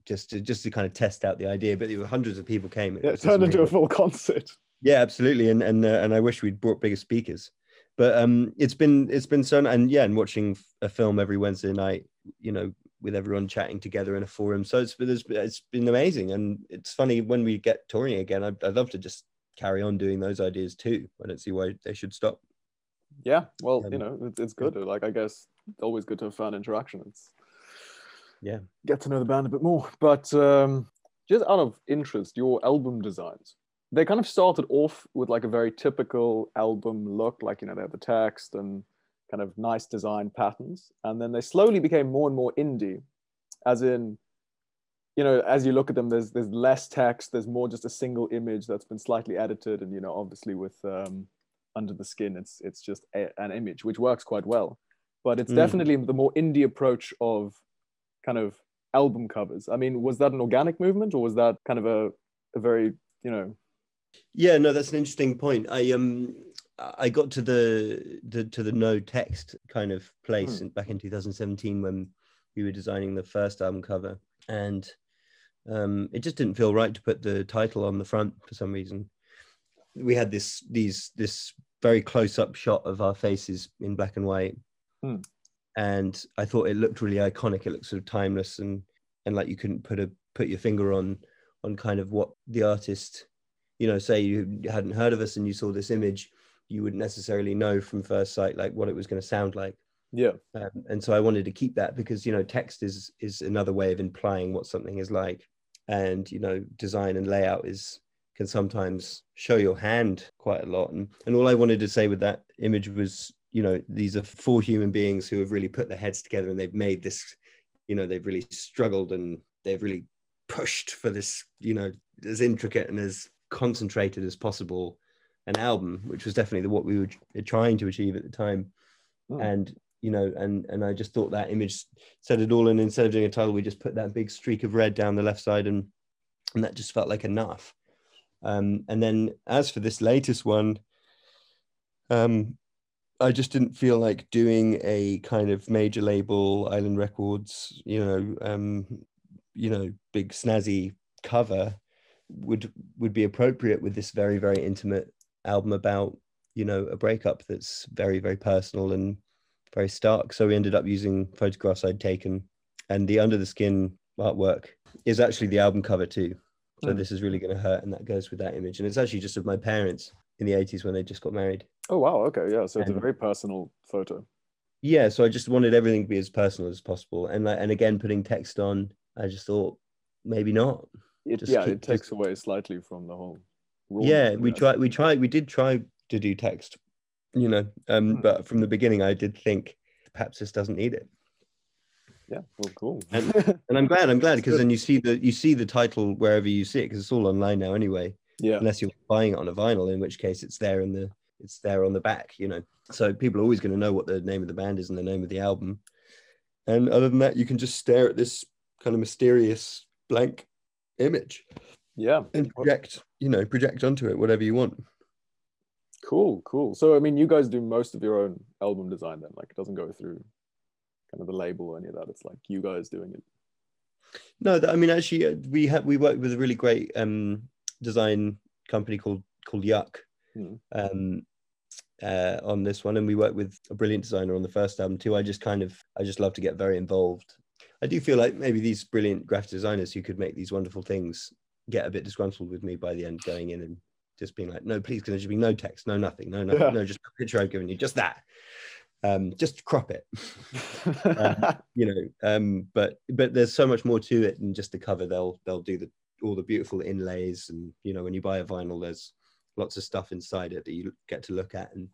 just 0.08 0.30
to 0.30 0.40
just 0.40 0.64
to 0.64 0.72
kind 0.72 0.88
of 0.88 0.94
test 0.94 1.26
out 1.26 1.38
the 1.38 1.46
idea. 1.46 1.78
But 1.78 1.90
there 1.90 2.00
were 2.00 2.08
hundreds 2.08 2.40
of 2.40 2.46
people 2.46 2.70
came. 2.70 2.98
Yeah, 3.04 3.12
it 3.12 3.22
turned 3.22 3.44
into 3.44 3.62
a 3.62 3.68
full 3.68 3.88
concert. 3.88 4.50
Yeah, 4.82 5.02
absolutely, 5.02 5.50
and 5.50 5.62
and 5.62 5.86
uh, 5.86 6.00
and 6.02 6.14
I 6.14 6.20
wish 6.20 6.42
we'd 6.42 6.62
brought 6.62 6.82
bigger 6.82 6.96
speakers. 6.96 7.52
But 7.98 8.18
um, 8.18 8.54
it's 8.58 8.76
been 8.76 9.10
it's 9.12 9.26
been 9.26 9.44
so 9.44 9.66
and 9.66 9.90
yeah, 9.90 10.04
and 10.04 10.16
watching 10.16 10.56
a 10.82 10.90
film 10.90 11.20
every 11.20 11.38
Wednesday 11.38 11.74
night, 11.74 12.06
you 12.40 12.52
know, 12.52 12.72
with 13.02 13.16
everyone 13.16 13.48
chatting 13.48 13.80
together 13.80 14.16
in 14.16 14.24
a 14.24 14.28
forum. 14.28 14.64
So 14.64 14.80
it's 14.80 14.94
been 14.94 15.10
it's, 15.10 15.62
been 15.72 15.88
amazing, 15.88 16.32
and 16.32 16.60
it's 16.70 16.94
funny 16.94 17.22
when 17.22 17.44
we 17.44 17.58
get 17.58 17.88
touring 17.90 18.20
again. 18.20 18.44
I'd, 18.44 18.64
I'd 18.64 18.76
love 18.76 18.92
to 18.92 18.98
just 19.00 19.26
carry 19.58 19.82
on 19.82 19.98
doing 19.98 20.20
those 20.20 20.40
ideas 20.40 20.76
too. 20.76 21.10
I 21.24 21.28
don't 21.28 21.42
see 21.42 21.52
why 21.52 21.74
they 21.84 21.94
should 21.94 22.14
stop. 22.14 22.40
Yeah. 23.24 23.46
Well, 23.64 23.84
Um, 23.86 23.92
you 23.92 23.98
know, 23.98 24.20
it's, 24.22 24.40
it's 24.40 24.54
good. 24.54 24.76
Like, 24.76 25.04
I 25.04 25.10
guess 25.10 25.48
it's 25.68 25.82
always 25.82 26.06
good 26.06 26.20
to 26.20 26.26
have 26.26 26.36
fun 26.36 26.54
interaction. 26.54 27.02
It's 27.08 27.32
Yeah. 28.42 28.60
get 28.86 29.02
to 29.02 29.10
know 29.10 29.18
the 29.20 29.26
band 29.26 29.48
a 29.48 29.50
bit 29.50 29.64
more. 29.64 29.90
But 30.00 30.32
um, 30.36 30.88
just 31.28 31.44
out 31.50 31.60
of 31.60 31.80
interest, 31.88 32.38
your 32.38 32.64
album 32.64 33.02
designs, 33.02 33.56
they 33.92 34.06
kind 34.06 34.20
of 34.20 34.28
started 34.28 34.66
off 34.70 35.08
with 35.14 35.30
like 35.30 35.44
a 35.44 35.48
very 35.50 35.72
typical 35.72 36.52
album 36.56 37.06
look, 37.08 37.38
like, 37.42 37.62
you 37.62 37.68
know, 37.68 37.76
they 37.76 37.82
have 37.82 37.92
the 37.92 37.98
text 37.98 38.54
and 38.56 38.84
kind 39.32 39.42
of 39.42 39.58
nice 39.58 39.86
design 39.86 40.30
patterns. 40.36 40.92
And 41.04 41.22
then 41.22 41.32
they 41.32 41.42
slowly 41.42 41.80
became 41.80 42.12
more 42.12 42.28
and 42.28 42.36
more 42.36 42.54
indie, 42.58 43.02
as 43.66 43.82
in, 43.82 44.18
you 45.16 45.24
know, 45.24 45.40
as 45.42 45.66
you 45.66 45.72
look 45.72 45.90
at 45.90 45.96
them, 45.96 46.10
there's 46.10 46.32
there's 46.32 46.50
less 46.50 46.88
text, 46.88 47.32
there's 47.32 47.48
more 47.48 47.68
just 47.68 47.86
a 47.86 47.90
single 47.90 48.30
image 48.32 48.68
that's 48.68 48.86
been 48.86 49.00
slightly 49.00 49.36
edited, 49.38 49.82
and 49.82 49.92
you 49.92 50.00
know, 50.00 50.14
obviously 50.14 50.54
with 50.54 50.78
um, 50.86 51.28
under 51.76 51.94
the 51.94 52.06
skin, 52.06 52.38
it's 52.38 52.62
it's 52.64 52.82
just 52.82 53.04
a, 53.16 53.30
an 53.38 53.52
image, 53.52 53.84
which 53.84 53.98
works 54.00 54.24
quite 54.24 54.46
well. 54.46 54.78
But 55.24 55.40
it's 55.40 55.52
Mm. 55.52 55.56
definitely 55.56 55.96
the 55.96 56.14
more 56.14 56.32
indie 56.34 56.64
approach 56.64 57.14
of 57.20 57.56
kind 58.26 58.38
of 58.38 58.58
album 58.94 59.28
covers. 59.28 59.68
I 59.68 59.76
mean, 59.78 60.02
was 60.04 60.20
that 60.20 60.34
an 60.34 60.42
organic 60.42 60.80
movement, 60.80 61.14
or 61.16 61.22
was 61.24 61.36
that 61.36 61.58
kind 61.66 61.80
of 61.80 61.86
a 61.86 62.12
a 62.56 62.60
very 62.60 62.94
you 63.24 63.32
know 63.32 63.56
Yeah, 64.34 64.58
no, 64.58 64.74
that's 64.74 64.92
an 64.92 64.98
interesting 64.98 65.38
point. 65.38 65.68
I 65.70 65.92
um 65.92 66.36
I 66.80 67.10
got 67.10 67.32
to 67.32 67.42
the 67.42 68.20
the 68.28 68.44
to 68.46 68.64
the 68.64 68.72
no 68.72 69.00
text 69.00 69.56
kind 69.68 69.92
of 69.92 70.12
place 70.24 70.60
Hmm. 70.60 70.68
back 70.68 70.90
in 70.90 71.00
2017 71.00 71.82
when 71.82 72.10
we 72.56 72.64
were 72.64 72.72
designing 72.72 73.16
the 73.16 73.24
first 73.24 73.62
album 73.62 73.82
cover, 73.82 74.20
and 74.48 74.90
um, 75.70 76.10
it 76.14 76.20
just 76.20 76.36
didn't 76.38 76.56
feel 76.56 76.74
right 76.74 76.94
to 76.94 77.02
put 77.02 77.22
the 77.22 77.44
title 77.44 77.84
on 77.86 77.98
the 77.98 78.06
front 78.06 78.34
for 78.48 78.54
some 78.56 78.72
reason. 78.72 79.10
We 79.96 80.16
had 80.16 80.32
this 80.32 80.64
these 80.70 81.12
this 81.16 81.54
very 81.82 82.02
close 82.02 82.40
up 82.40 82.56
shot 82.56 82.84
of 82.86 83.02
our 83.02 83.16
faces 83.16 83.70
in 83.80 83.96
black 83.96 84.18
and 84.18 84.26
white, 84.26 84.56
Hmm. 85.04 85.18
and 85.76 86.24
I 86.38 86.46
thought 86.46 86.70
it 86.70 86.78
looked 86.78 87.02
really 87.02 87.18
iconic. 87.18 87.66
It 87.66 87.72
looked 87.72 87.86
sort 87.86 88.00
of 88.00 88.06
timeless 88.06 88.60
and 88.60 88.84
and 89.26 89.36
like 89.36 89.48
you 89.48 89.56
couldn't 89.58 89.84
put 89.84 90.00
a 90.00 90.12
put 90.36 90.48
your 90.48 90.60
finger 90.60 90.94
on 90.94 91.18
on 91.64 91.76
kind 91.76 92.00
of 92.00 92.12
what 92.12 92.30
the 92.48 92.64
artist 92.64 93.28
you 93.80 93.88
know, 93.88 94.00
say 94.00 94.20
you 94.20 94.62
hadn't 94.70 94.92
heard 94.92 95.14
of 95.14 95.22
us 95.22 95.38
and 95.38 95.48
you 95.48 95.54
saw 95.54 95.72
this 95.72 95.92
image, 95.92 96.32
you 96.70 96.84
wouldn't 96.84 97.02
necessarily 97.02 97.56
know 97.56 97.80
from 97.80 98.04
first 98.04 98.34
sight 98.34 98.58
like 98.58 98.74
what 98.74 98.90
it 98.90 98.96
was 98.96 99.08
going 99.08 99.22
to 99.22 99.28
sound 99.28 99.56
like. 99.56 99.76
yeah 100.12 100.32
Um, 100.56 100.84
and 100.88 101.04
so 101.04 101.14
I 101.14 101.20
wanted 101.20 101.46
to 101.46 101.52
keep 101.52 101.76
that 101.76 101.96
because 101.96 102.26
you 102.26 102.32
know 102.32 102.44
text 102.44 102.84
is 102.84 103.12
is 103.20 103.42
another 103.42 103.74
way 103.74 103.92
of 103.92 104.00
implying 104.00 104.54
what 104.54 104.66
something 104.66 104.98
is 104.98 105.12
like, 105.12 105.48
and 105.88 106.30
you 106.32 106.40
know 106.40 106.64
design 106.78 107.18
and 107.18 107.28
layout 107.28 107.68
is 107.68 108.00
can 108.36 108.48
sometimes 108.48 109.24
show 109.34 109.56
your 109.56 109.78
hand 109.78 110.30
quite 110.38 110.64
a 110.64 110.70
lot. 110.70 110.92
And 110.92 111.08
and 111.26 111.36
all 111.36 111.48
I 111.48 111.56
wanted 111.56 111.80
to 111.80 111.88
say 111.88 112.08
with 112.08 112.20
that 112.22 112.44
image 112.60 112.90
was 112.90 113.34
you 113.52 113.64
know 113.64 113.82
these 113.90 114.16
are 114.18 114.24
four 114.24 114.62
human 114.62 114.92
beings 114.92 115.28
who 115.28 115.40
have 115.40 115.52
really 115.52 115.70
put 115.70 115.90
their 115.90 115.98
heads 115.98 116.22
together 116.22 116.50
and 116.50 116.60
they've 116.60 116.74
made 116.74 117.02
this, 117.02 117.36
you 117.88 117.96
know 117.96 118.06
they've 118.06 118.26
really 118.26 118.46
struggled 118.52 119.12
and 119.12 119.40
they've 119.64 119.84
really 119.84 120.06
pushed 120.48 120.92
for 120.92 121.10
this 121.10 121.44
you 121.60 121.74
know 121.74 121.92
as 122.26 122.42
intricate 122.42 122.90
and 122.90 123.00
as 123.00 123.28
concentrated 123.50 124.24
as 124.24 124.36
possible 124.36 124.98
an 125.48 125.58
album, 125.58 126.02
which 126.06 126.26
was 126.26 126.34
definitely 126.34 126.68
what 126.68 126.86
we 126.86 127.00
were 127.00 127.42
trying 127.46 127.78
to 127.78 127.88
achieve 127.88 128.16
at 128.16 128.24
the 128.24 128.30
time. 128.30 128.72
Hmm. 129.30 129.42
And 129.42 129.80
you 130.02 130.12
know, 130.12 130.32
and 130.36 130.66
and 130.70 130.86
I 130.86 130.94
just 130.94 131.14
thought 131.14 131.32
that 131.32 131.52
image 131.52 131.86
said 132.22 132.40
it 132.40 132.52
all. 132.52 132.68
And 132.68 132.80
instead 132.80 133.06
of 133.06 133.12
doing 133.12 133.26
a 133.26 133.30
title, 133.30 133.54
we 133.54 133.62
just 133.62 133.80
put 133.80 133.96
that 133.96 134.14
big 134.14 134.30
streak 134.30 134.64
of 134.64 134.76
red 134.76 134.94
down 134.94 135.16
the 135.16 135.24
left 135.24 135.42
side, 135.42 135.68
and 135.68 135.88
and 136.54 136.64
that 136.64 136.76
just 136.76 136.92
felt 136.92 137.10
like 137.10 137.24
enough. 137.24 137.74
Um, 138.44 138.84
and 138.88 139.02
then 139.02 139.32
as 139.48 139.72
for 139.72 139.80
this 139.80 140.02
latest 140.02 140.46
one, 140.46 140.78
um, 142.10 142.58
I 143.20 143.32
just 143.32 143.52
didn't 143.52 143.76
feel 143.76 143.98
like 143.98 144.30
doing 144.30 144.80
a 144.84 145.20
kind 145.20 145.50
of 145.50 145.70
major 145.70 146.02
label, 146.02 146.70
Island 146.72 146.98
Records, 146.98 147.82
you 147.86 148.06
know, 148.06 148.36
um, 148.42 148.86
you 149.56 149.72
know, 149.72 149.92
big 150.14 150.34
snazzy 150.34 150.94
cover 151.24 151.76
would 152.30 152.72
would 152.98 153.14
be 153.14 153.24
appropriate 153.24 153.82
with 153.82 153.96
this 153.96 154.12
very 154.12 154.38
very 154.38 154.64
intimate 154.64 155.14
album 155.46 155.72
about 155.74 156.18
you 156.56 156.66
know 156.66 156.86
a 156.86 156.98
breakup 156.98 157.44
that's 157.48 157.88
very 157.94 158.20
very 158.20 158.36
personal 158.38 158.94
and 158.94 159.18
very 159.74 159.90
stark. 159.90 160.34
So 160.34 160.48
we 160.48 160.56
ended 160.56 160.76
up 160.76 160.86
using 160.86 161.28
photographs 161.36 161.84
i'd 161.84 162.00
taken 162.00 162.44
and 162.90 163.08
the 163.08 163.20
under 163.20 163.38
the 163.38 163.46
skin 163.46 163.98
artwork 164.20 164.66
is 165.06 165.20
actually 165.20 165.48
the 165.48 165.60
album 165.60 165.82
cover 165.82 166.06
too. 166.06 166.36
So 166.84 166.92
Hmm. 166.92 166.98
this 166.98 167.12
is 167.12 167.22
really 167.22 167.40
going 167.40 167.56
to 167.56 167.62
hurt 167.62 167.84
and 167.84 167.94
that 167.94 168.06
goes 168.06 168.30
with 168.30 168.40
that 168.40 168.56
image. 168.56 168.80
And 168.80 168.88
it's 168.88 168.98
actually 168.98 169.20
just 169.20 169.38
of 169.38 169.46
my 169.46 169.58
parents 169.58 170.12
in 170.40 170.46
the 170.46 170.54
80s 170.54 170.84
when 170.84 170.94
they 170.94 171.04
just 171.04 171.22
got 171.22 171.34
married. 171.34 171.66
Oh 171.90 171.98
wow. 171.98 172.18
Okay. 172.26 172.48
Yeah. 172.52 172.66
So 172.66 172.80
it's 172.80 172.90
a 172.90 172.94
very 172.94 173.14
personal 173.14 173.72
photo. 173.92 174.26
Yeah, 174.82 175.10
so 175.10 175.24
I 175.24 175.30
just 175.30 175.50
wanted 175.50 175.74
everything 175.74 176.04
to 176.04 176.08
be 176.08 176.20
as 176.20 176.30
personal 176.30 176.70
as 176.70 176.82
possible, 176.82 177.28
and 177.28 177.46
like, 177.46 177.58
and 177.60 177.72
again, 177.72 177.98
putting 177.98 178.24
text 178.24 178.60
on, 178.60 178.92
I 179.18 179.28
just 179.28 179.48
thought 179.48 179.76
maybe 180.24 180.54
not. 180.54 180.88
It, 181.28 181.40
Just 181.40 181.52
yeah, 181.52 181.66
keep- 181.66 181.74
it 181.76 181.82
takes 181.82 182.12
away 182.12 182.36
slightly 182.36 182.80
from 182.82 183.08
the 183.08 183.16
whole. 183.16 183.38
yeah 183.90 184.36
we 184.36 184.52
tried 184.52 184.80
we 184.80 184.90
tried 184.90 185.20
we 185.20 185.28
did 185.28 185.48
try 185.48 185.82
to 186.10 186.20
do 186.20 186.36
text 186.36 186.78
you 187.34 187.48
know 187.50 187.66
um 187.90 188.16
Hmm. 188.16 188.22
but 188.22 188.46
from 188.48 188.60
the 188.60 188.68
beginning 188.68 189.02
i 189.02 189.14
did 189.14 189.38
think 189.38 189.76
perhaps 190.14 190.40
this 190.40 190.52
doesn't 190.52 190.76
need 190.76 190.94
it 190.94 191.08
Yeah, 192.30 192.40
well, 192.58 192.74
cool. 192.76 193.02
And- 193.12 193.34
and 193.70 193.78
i'm 193.78 193.88
glad 193.88 194.10
i'm 194.10 194.20
glad 194.20 194.36
because 194.38 194.58
then 194.58 194.70
you 194.70 194.78
see 194.78 194.98
the 195.00 195.18
you 195.24 195.32
see 195.32 195.54
the 195.54 195.66
title 195.66 196.16
wherever 196.16 196.48
you 196.50 196.66
see 196.66 196.80
it 196.80 196.84
because 196.86 197.00
it's 197.00 197.12
all 197.12 197.28
online 197.28 197.60
now 197.60 197.74
anyway 197.74 198.14
yeah, 198.40 198.58
unless 198.58 198.82
you're 198.82 198.92
buying 199.10 199.34
it 199.34 199.40
on 199.40 199.48
a 199.48 199.54
vinyl 199.54 199.92
in 199.94 200.00
which 200.00 200.20
case 200.20 200.44
it's 200.44 200.58
there 200.58 200.82
in 200.82 200.92
the 200.94 201.10
it's 201.40 201.60
there 201.60 201.86
on 201.86 201.94
the 201.94 202.00
back 202.12 202.34
you 202.38 202.48
know 202.48 202.62
so 202.92 203.14
people 203.14 203.40
are 203.40 203.44
always 203.44 203.60
going 203.60 203.72
to 203.72 203.80
know 203.80 203.94
what 203.94 204.06
the 204.08 204.22
name 204.22 204.42
of 204.42 204.48
the 204.48 204.54
band 204.54 204.80
is 204.80 204.90
and 204.90 204.98
the 204.98 205.04
name 205.12 205.24
of 205.24 205.30
the 205.30 205.40
album 205.40 205.80
and 206.68 206.90
other 206.90 207.10
than 207.10 207.20
that 207.20 207.36
you 207.38 207.46
can 207.46 207.58
just 207.58 207.76
stare 207.78 208.10
at 208.10 208.18
this 208.18 208.44
kind 208.84 208.94
of 208.94 209.00
mysterious 209.00 209.86
blank 210.10 210.46
image 211.00 211.46
yeah. 211.96 212.24
and 212.34 212.50
project 212.54 213.04
you 213.20 213.30
know 213.30 213.46
project 213.46 213.84
onto 213.84 214.08
it 214.08 214.18
whatever 214.18 214.44
you 214.44 214.54
want 214.54 214.84
Cool, 216.06 216.42
cool. 216.46 216.74
So, 216.74 216.96
I 216.96 217.00
mean, 217.00 217.18
you 217.18 217.28
guys 217.28 217.50
do 217.50 217.60
most 217.60 217.94
of 217.94 218.02
your 218.02 218.24
own 218.24 218.40
album 218.62 218.90
design 218.90 219.20
then? 219.20 219.32
Like, 219.36 219.50
it 219.50 219.58
doesn't 219.58 219.76
go 219.76 219.92
through 219.92 220.24
kind 221.12 221.22
of 221.22 221.28
the 221.28 221.34
label 221.34 221.70
or 221.70 221.78
any 221.78 221.88
of 221.88 221.96
that. 221.96 222.08
It's 222.10 222.24
like 222.24 222.38
you 222.48 222.62
guys 222.62 222.90
doing 222.90 223.14
it. 223.14 223.24
No, 224.40 224.60
that, 224.60 224.70
I 224.70 224.76
mean 224.76 224.90
actually, 224.90 225.26
uh, 225.26 225.36
we 225.50 225.68
have 225.68 225.86
we 225.86 225.98
worked 225.98 226.20
with 226.20 226.34
a 226.34 226.38
really 226.38 226.56
great 226.56 226.92
um, 226.96 227.44
design 227.82 228.38
company 228.70 228.98
called 228.98 229.24
called 229.46 229.64
Yuck 229.64 229.98
Hmm. 230.34 230.56
um, 230.72 231.22
uh, 232.02 232.38
on 232.44 232.64
this 232.64 232.84
one, 232.84 232.98
and 232.98 233.08
we 233.08 233.16
worked 233.16 233.36
with 233.36 233.60
a 233.70 233.76
brilliant 233.76 234.04
designer 234.04 234.36
on 234.36 234.44
the 234.44 234.50
first 234.50 234.80
album 234.80 234.98
too. 234.98 235.16
I 235.16 235.24
just 235.24 235.42
kind 235.42 235.62
of 235.62 235.78
I 236.00 236.04
just 236.04 236.20
love 236.20 236.34
to 236.34 236.42
get 236.42 236.56
very 236.56 236.78
involved. 236.78 237.34
I 237.82 237.88
do 237.88 238.00
feel 238.00 238.18
like 238.18 238.34
maybe 238.36 238.60
these 238.60 238.84
brilliant 238.84 239.28
graphic 239.28 239.52
designers 239.52 239.92
who 239.94 240.02
could 240.02 240.18
make 240.20 240.36
these 240.36 240.52
wonderful 240.52 240.82
things 240.82 241.32
get 241.70 241.86
a 241.86 241.92
bit 241.92 242.04
disgruntled 242.04 242.50
with 242.50 242.64
me 242.64 242.76
by 242.76 242.94
the 242.94 243.06
end, 243.06 243.22
going 243.26 243.52
in 243.52 243.62
and 243.62 243.78
just 244.18 244.36
being 244.36 244.50
like, 244.50 244.66
"No, 244.66 244.82
please, 244.82 245.04
can 245.04 245.12
there 245.12 245.20
just 245.20 245.30
be 245.30 245.36
no 245.36 245.54
text, 245.54 245.86
no 245.86 245.98
nothing, 245.98 246.32
no 246.32 246.44
nothing, 246.44 246.62
Yeah. 246.62 246.70
no, 246.72 246.86
just 246.86 247.00
a 247.00 247.12
picture 247.20 247.40
I've 247.40 247.52
given 247.52 247.68
you, 247.70 247.76
just 247.78 247.96
that." 247.96 248.24
Um, 249.04 249.32
just 249.38 249.64
crop 249.64 249.92
it 249.92 250.08
Um, 251.06 251.36
you 251.76 251.86
know 251.86 252.02
um 252.24 252.68
but 252.74 252.96
but 253.10 253.32
there's 253.32 253.54
so 253.54 253.68
much 253.68 253.86
more 253.86 254.00
to 254.00 254.24
it 254.24 254.40
than 254.40 254.56
just 254.56 254.72
the 254.72 254.80
cover 254.80 255.06
they'll 255.06 255.40
they'll 255.46 255.62
do 255.62 255.78
the 255.78 255.90
all 256.24 256.34
the 256.34 256.42
beautiful 256.42 256.82
inlays 256.82 257.50
and 257.50 257.72
you 257.84 257.94
know 257.94 258.04
when 258.04 258.16
you 258.16 258.22
buy 258.24 258.40
a 258.40 258.44
vinyl 258.44 258.82
there's 258.82 259.14
lots 259.56 259.78
of 259.78 259.84
stuff 259.84 260.12
inside 260.12 260.52
it 260.52 260.66
that 260.66 260.74
you 260.74 260.92
get 261.08 261.22
to 261.24 261.34
look 261.34 261.54
at 261.54 261.74
and 261.76 261.88